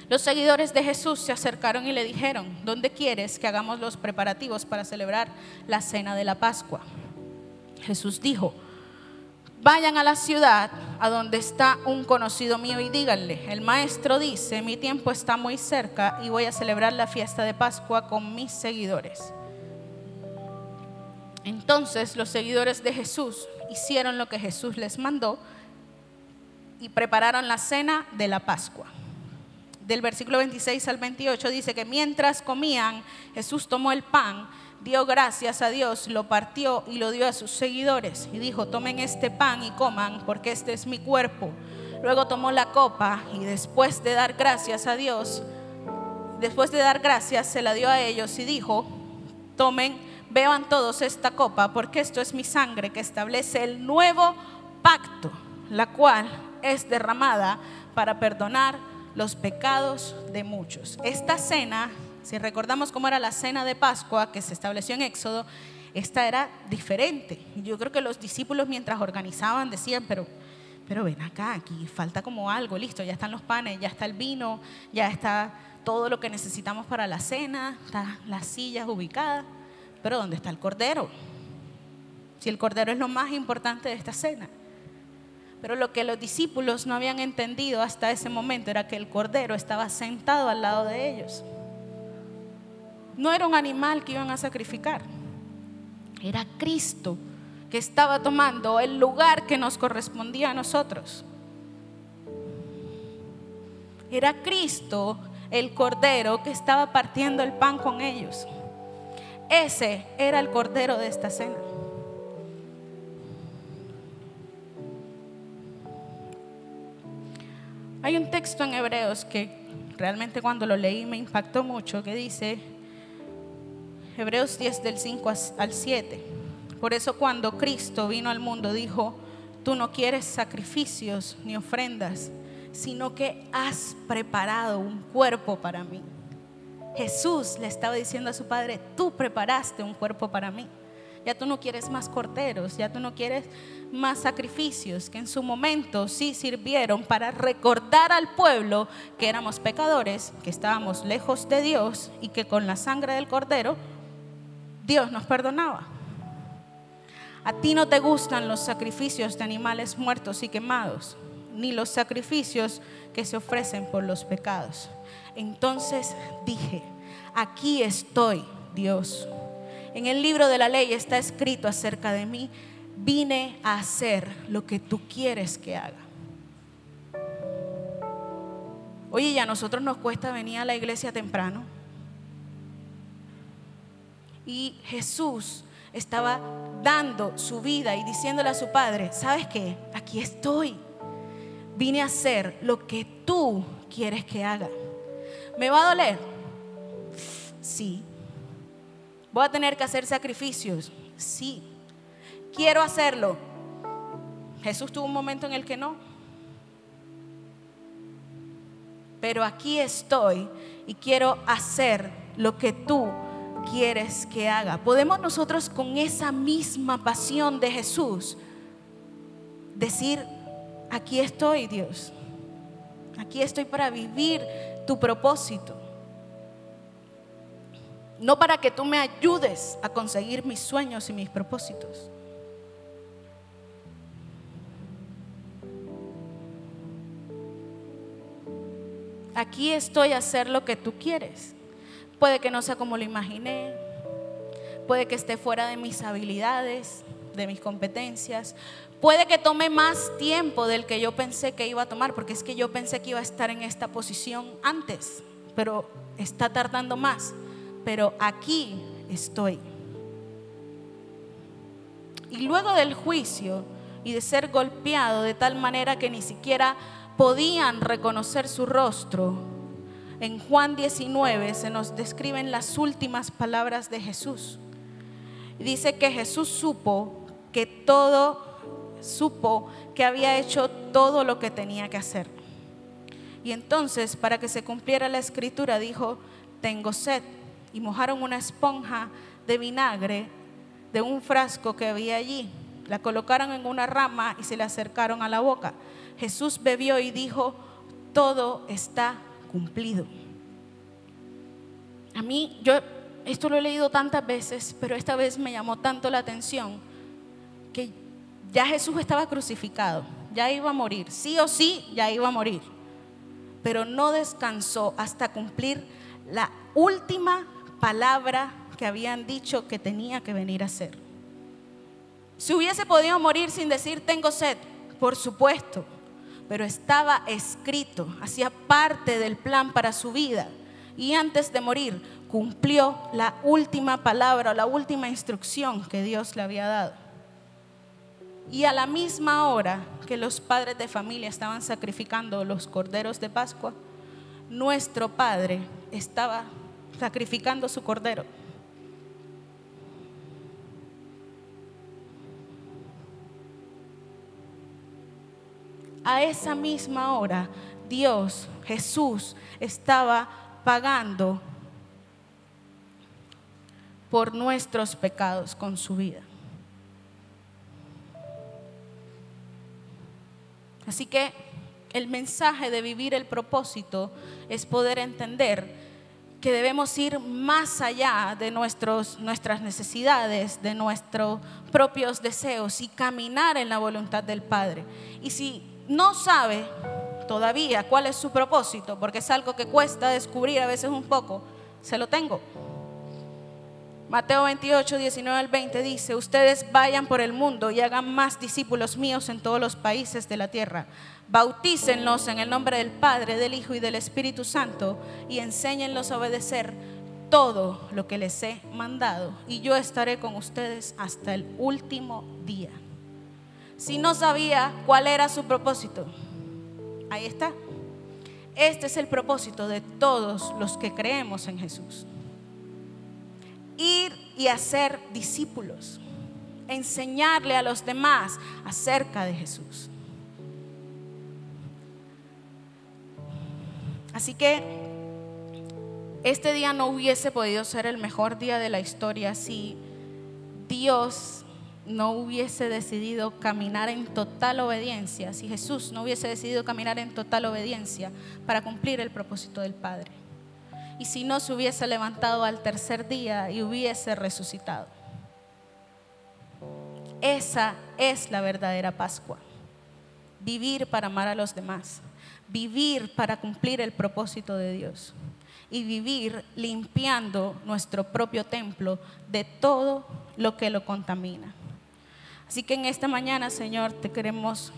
los 0.08 0.22
seguidores 0.22 0.72
de 0.72 0.82
Jesús 0.82 1.20
se 1.20 1.32
acercaron 1.32 1.86
y 1.86 1.92
le 1.92 2.04
dijeron, 2.04 2.58
¿dónde 2.64 2.90
quieres 2.90 3.38
que 3.38 3.46
hagamos 3.46 3.80
los 3.80 3.98
preparativos 3.98 4.64
para 4.64 4.86
celebrar 4.86 5.28
la 5.66 5.82
cena 5.82 6.16
de 6.16 6.24
la 6.24 6.36
Pascua? 6.36 6.80
Jesús 7.82 8.18
dijo, 8.22 8.54
vayan 9.60 9.98
a 9.98 10.04
la 10.04 10.16
ciudad 10.16 10.70
a 10.98 11.10
donde 11.10 11.36
está 11.36 11.76
un 11.84 12.04
conocido 12.04 12.56
mío 12.56 12.80
y 12.80 12.88
díganle, 12.88 13.52
el 13.52 13.60
maestro 13.60 14.18
dice, 14.18 14.62
mi 14.62 14.78
tiempo 14.78 15.10
está 15.10 15.36
muy 15.36 15.58
cerca 15.58 16.18
y 16.24 16.30
voy 16.30 16.46
a 16.46 16.52
celebrar 16.52 16.94
la 16.94 17.06
fiesta 17.06 17.42
de 17.42 17.52
Pascua 17.52 18.08
con 18.08 18.34
mis 18.34 18.52
seguidores. 18.52 19.34
Entonces 21.44 22.16
los 22.16 22.30
seguidores 22.30 22.82
de 22.82 22.94
Jesús 22.94 23.46
hicieron 23.70 24.18
lo 24.18 24.28
que 24.28 24.38
Jesús 24.38 24.76
les 24.76 24.98
mandó 24.98 25.38
y 26.80 26.88
prepararon 26.88 27.48
la 27.48 27.58
cena 27.58 28.06
de 28.12 28.28
la 28.28 28.40
Pascua. 28.40 28.86
Del 29.86 30.02
versículo 30.02 30.38
26 30.38 30.86
al 30.88 30.98
28 30.98 31.48
dice 31.48 31.74
que 31.74 31.84
mientras 31.84 32.42
comían, 32.42 33.02
Jesús 33.34 33.68
tomó 33.68 33.90
el 33.90 34.02
pan, 34.02 34.48
dio 34.82 35.06
gracias 35.06 35.62
a 35.62 35.70
Dios, 35.70 36.08
lo 36.08 36.28
partió 36.28 36.84
y 36.86 36.98
lo 36.98 37.10
dio 37.10 37.26
a 37.26 37.32
sus 37.32 37.50
seguidores 37.50 38.28
y 38.32 38.38
dijo, 38.38 38.68
tomen 38.68 38.98
este 38.98 39.30
pan 39.30 39.62
y 39.64 39.70
coman 39.72 40.22
porque 40.26 40.52
este 40.52 40.72
es 40.72 40.86
mi 40.86 40.98
cuerpo. 40.98 41.50
Luego 42.02 42.28
tomó 42.28 42.52
la 42.52 42.70
copa 42.72 43.22
y 43.34 43.44
después 43.44 44.04
de 44.04 44.12
dar 44.12 44.34
gracias 44.34 44.86
a 44.86 44.96
Dios, 44.96 45.42
después 46.38 46.70
de 46.70 46.78
dar 46.78 47.00
gracias, 47.00 47.46
se 47.46 47.62
la 47.62 47.74
dio 47.74 47.88
a 47.88 48.00
ellos 48.00 48.38
y 48.38 48.44
dijo, 48.44 48.86
tomen 49.56 50.07
beban 50.30 50.68
todos 50.68 51.02
esta 51.02 51.30
copa, 51.32 51.72
porque 51.72 52.00
esto 52.00 52.20
es 52.20 52.34
mi 52.34 52.44
sangre 52.44 52.90
que 52.90 53.00
establece 53.00 53.64
el 53.64 53.84
nuevo 53.84 54.34
pacto, 54.82 55.30
la 55.70 55.86
cual 55.92 56.28
es 56.62 56.88
derramada 56.88 57.58
para 57.94 58.18
perdonar 58.20 58.76
los 59.14 59.34
pecados 59.34 60.14
de 60.32 60.44
muchos. 60.44 60.98
Esta 61.02 61.38
cena, 61.38 61.90
si 62.22 62.38
recordamos 62.38 62.92
cómo 62.92 63.08
era 63.08 63.18
la 63.18 63.32
cena 63.32 63.64
de 63.64 63.74
Pascua 63.74 64.30
que 64.32 64.42
se 64.42 64.52
estableció 64.52 64.94
en 64.94 65.02
Éxodo, 65.02 65.46
esta 65.94 66.28
era 66.28 66.48
diferente. 66.68 67.44
Yo 67.56 67.78
creo 67.78 67.90
que 67.90 68.00
los 68.00 68.20
discípulos 68.20 68.68
mientras 68.68 69.00
organizaban 69.00 69.70
decían, 69.70 70.04
pero, 70.06 70.26
pero 70.86 71.04
ven 71.04 71.20
acá, 71.22 71.54
aquí 71.54 71.86
falta 71.86 72.22
como 72.22 72.50
algo, 72.50 72.78
listo, 72.78 73.02
ya 73.02 73.12
están 73.12 73.30
los 73.30 73.42
panes, 73.42 73.80
ya 73.80 73.88
está 73.88 74.04
el 74.04 74.12
vino, 74.12 74.60
ya 74.92 75.08
está 75.08 75.52
todo 75.84 76.08
lo 76.08 76.20
que 76.20 76.28
necesitamos 76.28 76.86
para 76.86 77.06
la 77.06 77.18
cena, 77.18 77.78
están 77.86 78.18
las 78.26 78.46
sillas 78.46 78.86
ubicadas. 78.86 79.44
Pero 80.02 80.18
¿dónde 80.18 80.36
está 80.36 80.50
el 80.50 80.58
cordero? 80.58 81.08
Si 82.38 82.48
el 82.48 82.58
cordero 82.58 82.92
es 82.92 82.98
lo 82.98 83.08
más 83.08 83.32
importante 83.32 83.88
de 83.88 83.94
esta 83.94 84.12
cena. 84.12 84.48
Pero 85.60 85.74
lo 85.74 85.92
que 85.92 86.04
los 86.04 86.20
discípulos 86.20 86.86
no 86.86 86.94
habían 86.94 87.18
entendido 87.18 87.82
hasta 87.82 88.10
ese 88.10 88.28
momento 88.28 88.70
era 88.70 88.86
que 88.86 88.96
el 88.96 89.08
cordero 89.08 89.54
estaba 89.54 89.88
sentado 89.88 90.48
al 90.48 90.62
lado 90.62 90.84
de 90.84 91.10
ellos. 91.10 91.42
No 93.16 93.32
era 93.32 93.46
un 93.46 93.56
animal 93.56 94.04
que 94.04 94.12
iban 94.12 94.30
a 94.30 94.36
sacrificar. 94.36 95.02
Era 96.22 96.46
Cristo 96.58 97.18
que 97.70 97.78
estaba 97.78 98.22
tomando 98.22 98.80
el 98.80 98.98
lugar 98.98 99.46
que 99.46 99.58
nos 99.58 99.76
correspondía 99.76 100.52
a 100.52 100.54
nosotros. 100.54 101.24
Era 104.10 104.42
Cristo 104.42 105.18
el 105.50 105.74
cordero 105.74 106.42
que 106.42 106.50
estaba 106.50 106.92
partiendo 106.92 107.42
el 107.42 107.52
pan 107.52 107.78
con 107.78 108.00
ellos. 108.00 108.46
Ese 109.50 110.04
era 110.18 110.40
el 110.40 110.50
cordero 110.50 110.98
de 110.98 111.06
esta 111.06 111.30
cena. 111.30 111.54
Hay 118.02 118.16
un 118.16 118.30
texto 118.30 118.62
en 118.64 118.74
Hebreos 118.74 119.24
que 119.24 119.50
realmente 119.96 120.40
cuando 120.40 120.66
lo 120.66 120.76
leí 120.76 121.04
me 121.04 121.16
impactó 121.16 121.64
mucho, 121.64 122.02
que 122.02 122.14
dice, 122.14 122.58
Hebreos 124.16 124.58
10 124.58 124.82
del 124.82 124.98
5 124.98 125.32
al 125.58 125.72
7, 125.72 126.20
por 126.80 126.94
eso 126.94 127.16
cuando 127.16 127.58
Cristo 127.58 128.06
vino 128.08 128.30
al 128.30 128.38
mundo 128.38 128.72
dijo, 128.72 129.16
tú 129.64 129.74
no 129.74 129.90
quieres 129.90 130.24
sacrificios 130.24 131.36
ni 131.44 131.56
ofrendas, 131.56 132.30
sino 132.72 133.14
que 133.14 133.48
has 133.52 133.96
preparado 134.06 134.78
un 134.78 135.00
cuerpo 135.12 135.56
para 135.56 135.82
mí. 135.82 136.00
Jesús 136.98 137.58
le 137.60 137.68
estaba 137.68 137.94
diciendo 137.94 138.28
a 138.28 138.32
su 138.32 138.48
padre, 138.48 138.80
tú 138.96 139.12
preparaste 139.12 139.84
un 139.84 139.94
cuerpo 139.94 140.32
para 140.32 140.50
mí. 140.50 140.66
Ya 141.24 141.32
tú 141.32 141.46
no 141.46 141.60
quieres 141.60 141.88
más 141.90 142.08
corderos, 142.08 142.76
ya 142.76 142.92
tú 142.92 142.98
no 142.98 143.14
quieres 143.14 143.44
más 143.92 144.18
sacrificios 144.18 145.08
que 145.08 145.18
en 145.18 145.28
su 145.28 145.44
momento 145.44 146.08
sí 146.08 146.34
sirvieron 146.34 147.04
para 147.04 147.30
recordar 147.30 148.10
al 148.10 148.34
pueblo 148.34 148.88
que 149.16 149.28
éramos 149.28 149.60
pecadores, 149.60 150.32
que 150.42 150.50
estábamos 150.50 151.04
lejos 151.04 151.48
de 151.48 151.62
Dios 151.62 152.10
y 152.20 152.30
que 152.30 152.46
con 152.46 152.66
la 152.66 152.74
sangre 152.74 153.12
del 153.12 153.28
cordero 153.28 153.76
Dios 154.84 155.12
nos 155.12 155.22
perdonaba. 155.22 155.86
A 157.44 157.52
ti 157.52 157.74
no 157.74 157.86
te 157.86 158.00
gustan 158.00 158.48
los 158.48 158.58
sacrificios 158.58 159.38
de 159.38 159.44
animales 159.44 159.98
muertos 159.98 160.42
y 160.42 160.48
quemados, 160.48 161.16
ni 161.54 161.72
los 161.72 161.88
sacrificios 161.88 162.80
que 163.14 163.24
se 163.24 163.36
ofrecen 163.36 163.86
por 163.86 164.04
los 164.04 164.24
pecados. 164.24 164.88
Entonces 165.34 166.14
dije, 166.44 166.82
aquí 167.34 167.82
estoy, 167.82 168.44
Dios. 168.74 169.28
En 169.94 170.06
el 170.06 170.22
libro 170.22 170.48
de 170.48 170.58
la 170.58 170.68
ley 170.68 170.92
está 170.92 171.18
escrito 171.18 171.68
acerca 171.68 172.12
de 172.12 172.26
mí, 172.26 172.50
vine 172.96 173.58
a 173.62 173.78
hacer 173.78 174.28
lo 174.48 174.66
que 174.66 174.78
tú 174.78 175.00
quieres 175.08 175.58
que 175.58 175.76
haga. 175.76 175.98
Oye, 179.10 179.32
ya 179.32 179.44
a 179.44 179.46
nosotros 179.46 179.82
nos 179.82 179.96
cuesta 179.96 180.32
venir 180.32 180.58
a 180.58 180.64
la 180.64 180.76
iglesia 180.76 181.12
temprano. 181.12 181.62
Y 184.44 184.76
Jesús 184.84 185.64
estaba 185.92 186.40
dando 186.82 187.36
su 187.36 187.60
vida 187.60 187.96
y 187.96 188.04
diciéndole 188.04 188.50
a 188.50 188.54
su 188.54 188.70
padre, 188.70 189.10
¿sabes 189.12 189.46
qué? 189.46 189.76
Aquí 189.94 190.20
estoy. 190.20 190.76
Vine 191.78 192.02
a 192.02 192.06
hacer 192.06 192.58
lo 192.60 192.88
que 192.88 193.04
tú 193.24 193.64
quieres 193.88 194.24
que 194.24 194.42
haga. 194.42 194.68
¿Me 195.56 195.70
va 195.70 195.86
a 195.86 195.88
doler? 195.90 196.18
Sí. 197.60 198.02
¿Voy 199.30 199.44
a 199.44 199.48
tener 199.48 199.76
que 199.76 199.84
hacer 199.84 200.04
sacrificios? 200.04 200.90
Sí. 201.16 201.62
¿Quiero 202.52 202.82
hacerlo? 202.82 203.36
Jesús 204.60 204.90
tuvo 204.90 205.04
un 205.04 205.12
momento 205.12 205.46
en 205.46 205.52
el 205.52 205.64
que 205.64 205.76
no. 205.76 205.94
Pero 209.20 209.44
aquí 209.44 209.78
estoy 209.78 210.48
y 210.84 210.94
quiero 210.94 211.38
hacer 211.46 212.10
lo 212.36 212.58
que 212.58 212.72
tú 212.72 213.06
quieres 213.70 214.26
que 214.26 214.48
haga. 214.48 214.78
Podemos 214.78 215.20
nosotros 215.20 215.70
con 215.70 215.96
esa 215.96 216.32
misma 216.32 217.04
pasión 217.04 217.60
de 217.60 217.70
Jesús 217.70 218.36
decir, 219.76 220.24
aquí 220.90 221.20
estoy 221.20 221.66
Dios. 221.66 222.12
Aquí 223.18 223.42
estoy 223.42 223.64
para 223.64 223.90
vivir 223.90 224.42
tu 224.86 224.98
propósito. 224.98 225.74
No 228.18 228.38
para 228.38 228.58
que 228.58 228.70
tú 228.70 228.84
me 228.84 228.98
ayudes 228.98 229.78
a 229.82 229.88
conseguir 229.88 230.44
mis 230.44 230.58
sueños 230.60 231.08
y 231.08 231.12
mis 231.12 231.28
propósitos. 231.28 232.10
aquí 239.38 239.72
estoy 239.72 240.12
a 240.12 240.18
hacer 240.18 240.48
lo 240.48 240.64
que 240.64 240.76
tú 240.76 240.94
quieres. 240.98 241.54
Puede 242.18 242.40
que 242.40 242.50
no 242.50 242.60
sea 242.60 242.76
como 242.76 242.96
lo 242.96 243.04
imaginé, 243.04 243.72
puede 244.86 245.06
que 245.06 245.14
esté 245.14 245.36
fuera 245.36 245.68
de 245.68 245.76
mis 245.76 246.02
habilidades, 246.02 247.04
de 247.36 247.46
mis 247.46 247.60
competencias, 247.60 248.56
puede 249.00 249.26
que 249.26 249.38
tome 249.38 249.70
más 249.70 250.10
tiempo 250.18 250.66
del 250.66 250.86
que 250.86 251.00
yo 251.00 251.12
pensé 251.12 251.52
que 251.52 251.66
iba 251.66 251.82
a 251.82 251.88
tomar, 251.88 252.14
porque 252.14 252.32
es 252.32 252.42
que 252.42 252.54
yo 252.54 252.72
pensé 252.72 253.00
que 253.00 253.10
iba 253.10 253.18
a 253.18 253.22
estar 253.22 253.50
en 253.50 253.62
esta 253.62 253.88
posición 253.88 254.46
antes, 254.62 255.22
pero 255.54 255.88
está 256.16 256.52
tardando 256.52 256.96
más, 256.96 257.34
pero 257.84 258.14
aquí 258.18 258.80
estoy. 259.10 259.58
Y 262.30 262.38
luego 262.38 262.72
del 262.74 262.94
juicio 262.94 263.64
y 264.04 264.12
de 264.12 264.20
ser 264.20 264.48
golpeado 264.48 265.22
de 265.22 265.34
tal 265.34 265.56
manera 265.56 265.98
que 265.98 266.10
ni 266.10 266.22
siquiera 266.22 266.76
podían 267.16 267.80
reconocer 267.80 268.48
su 268.48 268.66
rostro, 268.66 269.34
en 270.20 270.40
Juan 270.40 270.74
19 270.74 271.54
se 271.54 271.70
nos 271.70 271.94
describen 271.94 272.50
las 272.50 272.76
últimas 272.76 273.30
palabras 273.30 273.88
de 273.88 274.00
Jesús. 274.00 274.58
Dice 275.58 275.96
que 275.96 276.10
Jesús 276.10 276.48
supo 276.48 277.26
que 277.52 277.66
todo, 277.66 278.47
supo 279.00 279.68
que 279.94 280.04
había 280.04 280.38
hecho 280.38 280.68
todo 280.92 281.24
lo 281.24 281.38
que 281.38 281.50
tenía 281.50 281.88
que 281.88 281.96
hacer. 281.96 282.26
Y 283.44 283.52
entonces, 283.52 284.16
para 284.16 284.38
que 284.38 284.48
se 284.48 284.64
cumpliera 284.64 285.08
la 285.08 285.18
escritura, 285.18 285.78
dijo, 285.78 286.18
tengo 286.60 286.92
sed. 286.92 287.22
Y 287.72 287.80
mojaron 287.80 288.22
una 288.22 288.36
esponja 288.36 289.08
de 289.46 289.58
vinagre 289.58 290.28
de 290.92 291.02
un 291.02 291.22
frasco 291.22 291.76
que 291.76 291.88
había 291.88 292.16
allí. 292.16 292.48
La 292.86 292.98
colocaron 292.98 293.52
en 293.52 293.66
una 293.66 293.86
rama 293.86 294.36
y 294.40 294.44
se 294.44 294.56
le 294.56 294.64
acercaron 294.64 295.22
a 295.22 295.28
la 295.28 295.40
boca. 295.40 295.74
Jesús 296.18 296.60
bebió 296.62 296.98
y 296.98 297.10
dijo, 297.10 297.54
todo 298.12 298.64
está 298.68 299.16
cumplido. 299.52 300.06
A 302.14 302.22
mí, 302.22 302.58
yo 302.62 302.80
esto 303.24 303.48
lo 303.48 303.56
he 303.56 303.62
leído 303.62 303.90
tantas 303.90 304.26
veces, 304.26 304.74
pero 304.80 304.96
esta 304.96 305.14
vez 305.14 305.38
me 305.38 305.52
llamó 305.52 305.78
tanto 305.78 306.10
la 306.10 306.18
atención 306.18 306.80
que 307.72 307.92
ya 308.52 308.66
Jesús 308.66 308.98
estaba 308.98 309.28
crucificado, 309.28 310.04
ya 310.32 310.50
iba 310.50 310.70
a 310.70 310.72
morir, 310.72 311.10
sí 311.10 311.38
o 311.38 311.48
sí, 311.48 311.84
ya 311.94 312.10
iba 312.10 312.28
a 312.28 312.32
morir, 312.32 312.62
pero 313.62 313.84
no 313.84 314.12
descansó 314.12 314.94
hasta 314.96 315.30
cumplir 315.32 315.84
la 316.30 316.50
última 316.74 317.46
palabra 317.80 318.52
que 318.76 318.86
habían 318.86 319.26
dicho 319.26 319.66
que 319.66 319.78
tenía 319.78 320.20
que 320.20 320.32
venir 320.32 320.62
a 320.62 320.68
ser. 320.68 320.96
Si 322.36 322.54
hubiese 322.54 322.86
podido 322.86 323.18
morir 323.18 323.50
sin 323.50 323.68
decir 323.68 324.00
tengo 324.00 324.30
sed, 324.30 324.56
por 325.00 325.16
supuesto, 325.16 325.84
pero 326.48 326.64
estaba 326.64 327.22
escrito, 327.26 328.08
hacía 328.22 328.50
parte 328.50 329.18
del 329.18 329.36
plan 329.36 329.72
para 329.72 329.92
su 329.92 330.12
vida. 330.12 330.48
Y 330.96 331.14
antes 331.14 331.52
de 331.52 331.60
morir 331.60 332.02
cumplió 332.28 332.96
la 333.12 333.34
última 333.42 334.02
palabra, 334.02 334.54
la 334.54 334.66
última 334.66 335.08
instrucción 335.08 335.84
que 335.88 336.02
Dios 336.02 336.36
le 336.36 336.42
había 336.42 336.66
dado. 336.66 337.07
Y 338.50 338.64
a 338.64 338.72
la 338.72 338.86
misma 338.86 339.48
hora 339.48 339.84
que 340.06 340.16
los 340.16 340.40
padres 340.40 340.78
de 340.78 340.88
familia 340.88 341.28
estaban 341.28 341.60
sacrificando 341.62 342.44
los 342.44 342.66
corderos 342.66 343.20
de 343.20 343.28
Pascua, 343.28 343.74
nuestro 344.48 345.08
Padre 345.08 345.60
estaba 345.92 346.44
sacrificando 346.98 347.68
su 347.68 347.82
cordero. 347.82 348.24
a 356.08 356.22
esa 356.22 356.54
misma 356.54 357.18
hora 357.18 357.50
Dios, 357.86 358.48
Jesús, 358.64 359.36
estaba 359.60 360.26
pagando 360.64 361.38
por 364.10 364.34
nuestros 364.34 364.96
pecados 364.96 365.54
con 365.54 365.76
su 365.76 365.96
vida. 365.96 366.20
Así 370.88 371.06
que 371.06 371.32
el 371.92 372.08
mensaje 372.08 372.70
de 372.70 372.82
vivir 372.82 373.14
el 373.14 373.26
propósito 373.26 374.10
es 374.48 374.66
poder 374.66 374.98
entender 374.98 375.88
que 376.40 376.52
debemos 376.52 376.96
ir 376.98 377.18
más 377.18 377.80
allá 377.80 378.36
de 378.38 378.50
nuestros, 378.50 379.18
nuestras 379.18 379.60
necesidades, 379.60 380.62
de 380.62 380.74
nuestros 380.74 381.40
propios 381.72 382.22
deseos 382.22 382.80
y 382.80 382.88
caminar 382.88 383.56
en 383.56 383.68
la 383.68 383.78
voluntad 383.78 384.22
del 384.22 384.42
Padre. 384.42 384.84
Y 385.20 385.30
si 385.30 385.62
no 385.88 386.14
sabe 386.14 386.64
todavía 387.26 387.88
cuál 387.88 388.06
es 388.06 388.16
su 388.16 388.30
propósito, 388.30 388.98
porque 388.98 389.18
es 389.18 389.30
algo 389.30 389.56
que 389.56 389.66
cuesta 389.66 390.10
descubrir 390.10 390.60
a 390.60 390.66
veces 390.66 390.90
un 390.90 391.02
poco, 391.02 391.42
se 391.82 391.98
lo 391.98 392.06
tengo. 392.06 392.40
Mateo 394.08 394.44
28, 394.44 394.96
19 394.96 395.38
al 395.38 395.48
20 395.48 395.82
dice, 395.82 396.14
ustedes 396.14 396.64
vayan 396.72 397.06
por 397.06 397.20
el 397.20 397.32
mundo 397.32 397.70
y 397.70 397.80
hagan 397.80 398.14
más 398.14 398.40
discípulos 398.40 398.96
míos 398.96 399.28
en 399.28 399.40
todos 399.40 399.60
los 399.60 399.76
países 399.76 400.28
de 400.28 400.36
la 400.36 400.48
tierra. 400.48 400.86
Bautícenlos 401.28 402.26
en 402.28 402.38
el 402.38 402.48
nombre 402.48 402.78
del 402.78 402.90
Padre, 402.90 403.36
del 403.36 403.52
Hijo 403.52 403.74
y 403.74 403.80
del 403.80 403.94
Espíritu 403.94 404.44
Santo 404.44 404.98
y 405.28 405.40
enséñenlos 405.40 406.10
a 406.10 406.18
obedecer 406.18 406.72
todo 407.30 407.88
lo 407.92 408.06
que 408.06 408.16
les 408.16 408.42
he 408.42 408.62
mandado. 408.72 409.32
Y 409.46 409.60
yo 409.60 409.76
estaré 409.76 410.18
con 410.18 410.36
ustedes 410.36 410.94
hasta 410.96 411.34
el 411.34 411.46
último 411.58 412.24
día 412.46 412.70
si 413.78 413.96
no 413.96 414.12
sabía 414.12 414.72
cuál 414.86 415.06
era 415.06 415.28
su 415.28 415.44
propósito? 415.44 416.04
Ahí 417.10 417.24
está. 417.24 417.52
Este 418.56 418.86
es 418.86 418.96
el 418.96 419.06
propósito 419.06 419.68
de 419.68 419.80
todos 419.80 420.52
los 420.58 420.76
que 420.76 420.92
creemos 420.92 421.46
en 421.46 421.60
Jesús. 421.60 422.04
Ir 423.78 424.12
y 424.36 424.48
hacer 424.48 424.98
discípulos. 425.14 425.98
Enseñarle 426.68 427.56
a 427.56 427.62
los 427.62 427.86
demás 427.86 428.38
acerca 428.66 429.24
de 429.24 429.32
Jesús. 429.32 429.88
Así 434.12 434.34
que 434.34 434.62
este 436.24 436.52
día 436.52 436.72
no 436.72 436.88
hubiese 436.88 437.30
podido 437.30 437.64
ser 437.64 437.86
el 437.86 437.98
mejor 437.98 438.38
día 438.38 438.58
de 438.58 438.68
la 438.68 438.80
historia 438.80 439.34
si 439.34 439.76
Dios 440.68 441.44
no 441.86 442.10
hubiese 442.10 442.68
decidido 442.68 443.38
caminar 443.40 443.88
en 443.88 444.06
total 444.06 444.60
obediencia, 444.60 445.32
si 445.32 445.48
Jesús 445.48 445.92
no 445.92 446.02
hubiese 446.02 446.28
decidido 446.28 446.64
caminar 446.64 446.98
en 446.98 447.14
total 447.14 447.46
obediencia 447.46 448.12
para 448.46 448.62
cumplir 448.62 449.00
el 449.00 449.10
propósito 449.10 449.60
del 449.60 449.74
Padre. 449.74 450.17
Y 450.98 451.04
si 451.04 451.24
no 451.24 451.40
se 451.40 451.52
hubiese 451.52 451.86
levantado 451.86 452.44
al 452.44 452.62
tercer 452.62 453.08
día 453.08 453.50
y 453.50 453.62
hubiese 453.62 454.14
resucitado. 454.14 454.86
Esa 457.20 457.74
es 457.96 458.30
la 458.30 458.40
verdadera 458.40 458.92
Pascua. 458.92 459.38
Vivir 460.40 460.86
para 460.86 461.08
amar 461.08 461.28
a 461.28 461.34
los 461.34 461.54
demás. 461.54 462.00
Vivir 462.48 463.14
para 463.14 463.36
cumplir 463.36 463.80
el 463.80 463.92
propósito 463.92 464.56
de 464.56 464.72
Dios. 464.72 465.14
Y 465.70 465.84
vivir 465.84 466.44
limpiando 466.56 467.54
nuestro 467.64 468.04
propio 468.04 468.44
templo 468.44 468.98
de 469.30 469.44
todo 469.44 470.06
lo 470.36 470.56
que 470.56 470.70
lo 470.70 470.84
contamina. 470.84 471.54
Así 472.48 472.62
que 472.62 472.74
en 472.74 472.86
esta 472.86 473.08
mañana, 473.08 473.50
Señor, 473.50 473.92
te 473.92 474.10
queremos 474.10 474.72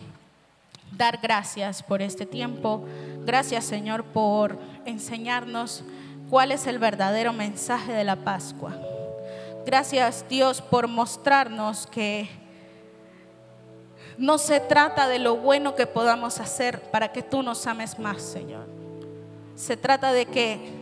dar 0.96 1.18
gracias 1.22 1.82
por 1.82 2.02
este 2.02 2.26
tiempo. 2.26 2.84
Gracias, 3.24 3.64
Señor, 3.64 4.04
por 4.04 4.58
enseñarnos 4.86 5.84
cuál 6.30 6.52
es 6.52 6.68
el 6.68 6.78
verdadero 6.78 7.32
mensaje 7.32 7.92
de 7.92 8.04
la 8.04 8.16
Pascua. 8.16 8.72
Gracias, 9.66 10.24
Dios, 10.28 10.62
por 10.62 10.86
mostrarnos 10.86 11.86
que 11.88 12.30
no 14.16 14.38
se 14.38 14.60
trata 14.60 15.08
de 15.08 15.18
lo 15.18 15.36
bueno 15.36 15.74
que 15.74 15.86
podamos 15.86 16.38
hacer 16.38 16.80
para 16.90 17.12
que 17.12 17.22
tú 17.22 17.42
nos 17.42 17.66
ames 17.66 17.98
más, 17.98 18.22
Señor. 18.22 18.66
Se 19.56 19.76
trata 19.76 20.12
de 20.12 20.26
que 20.26 20.78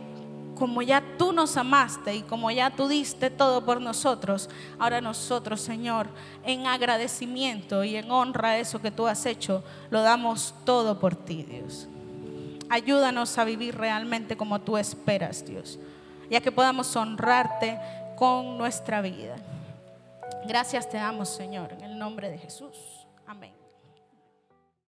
como 0.57 0.81
ya 0.81 1.01
tú 1.17 1.31
nos 1.31 1.57
amaste 1.57 2.15
y 2.15 2.21
como 2.21 2.51
ya 2.51 2.69
tú 2.69 2.87
diste 2.87 3.29
todo 3.29 3.65
por 3.65 3.81
nosotros, 3.81 4.49
ahora 4.77 5.01
nosotros, 5.01 5.61
Señor, 5.61 6.07
en 6.43 6.67
agradecimiento 6.67 7.83
y 7.83 7.95
en 7.95 8.11
honra 8.11 8.49
a 8.49 8.57
eso 8.59 8.81
que 8.81 8.91
tú 8.91 9.07
has 9.07 9.25
hecho, 9.25 9.63
lo 9.89 10.01
damos 10.01 10.53
todo 10.65 10.99
por 10.99 11.15
ti, 11.15 11.43
Dios. 11.43 11.87
Ayúdanos 12.69 13.37
a 13.37 13.43
vivir 13.43 13.75
realmente 13.75 14.37
como 14.37 14.61
tú 14.61 14.77
esperas, 14.77 15.45
Dios, 15.45 15.79
ya 16.29 16.41
que 16.41 16.51
podamos 16.51 16.95
honrarte 16.95 17.79
con 18.15 18.57
nuestra 18.57 19.01
vida. 19.01 19.35
Gracias 20.47 20.89
te 20.89 20.97
damos, 20.97 21.29
Señor, 21.29 21.73
en 21.73 21.81
el 21.81 21.97
nombre 21.97 22.29
de 22.29 22.37
Jesús. 22.37 23.07
Amén. 23.25 23.58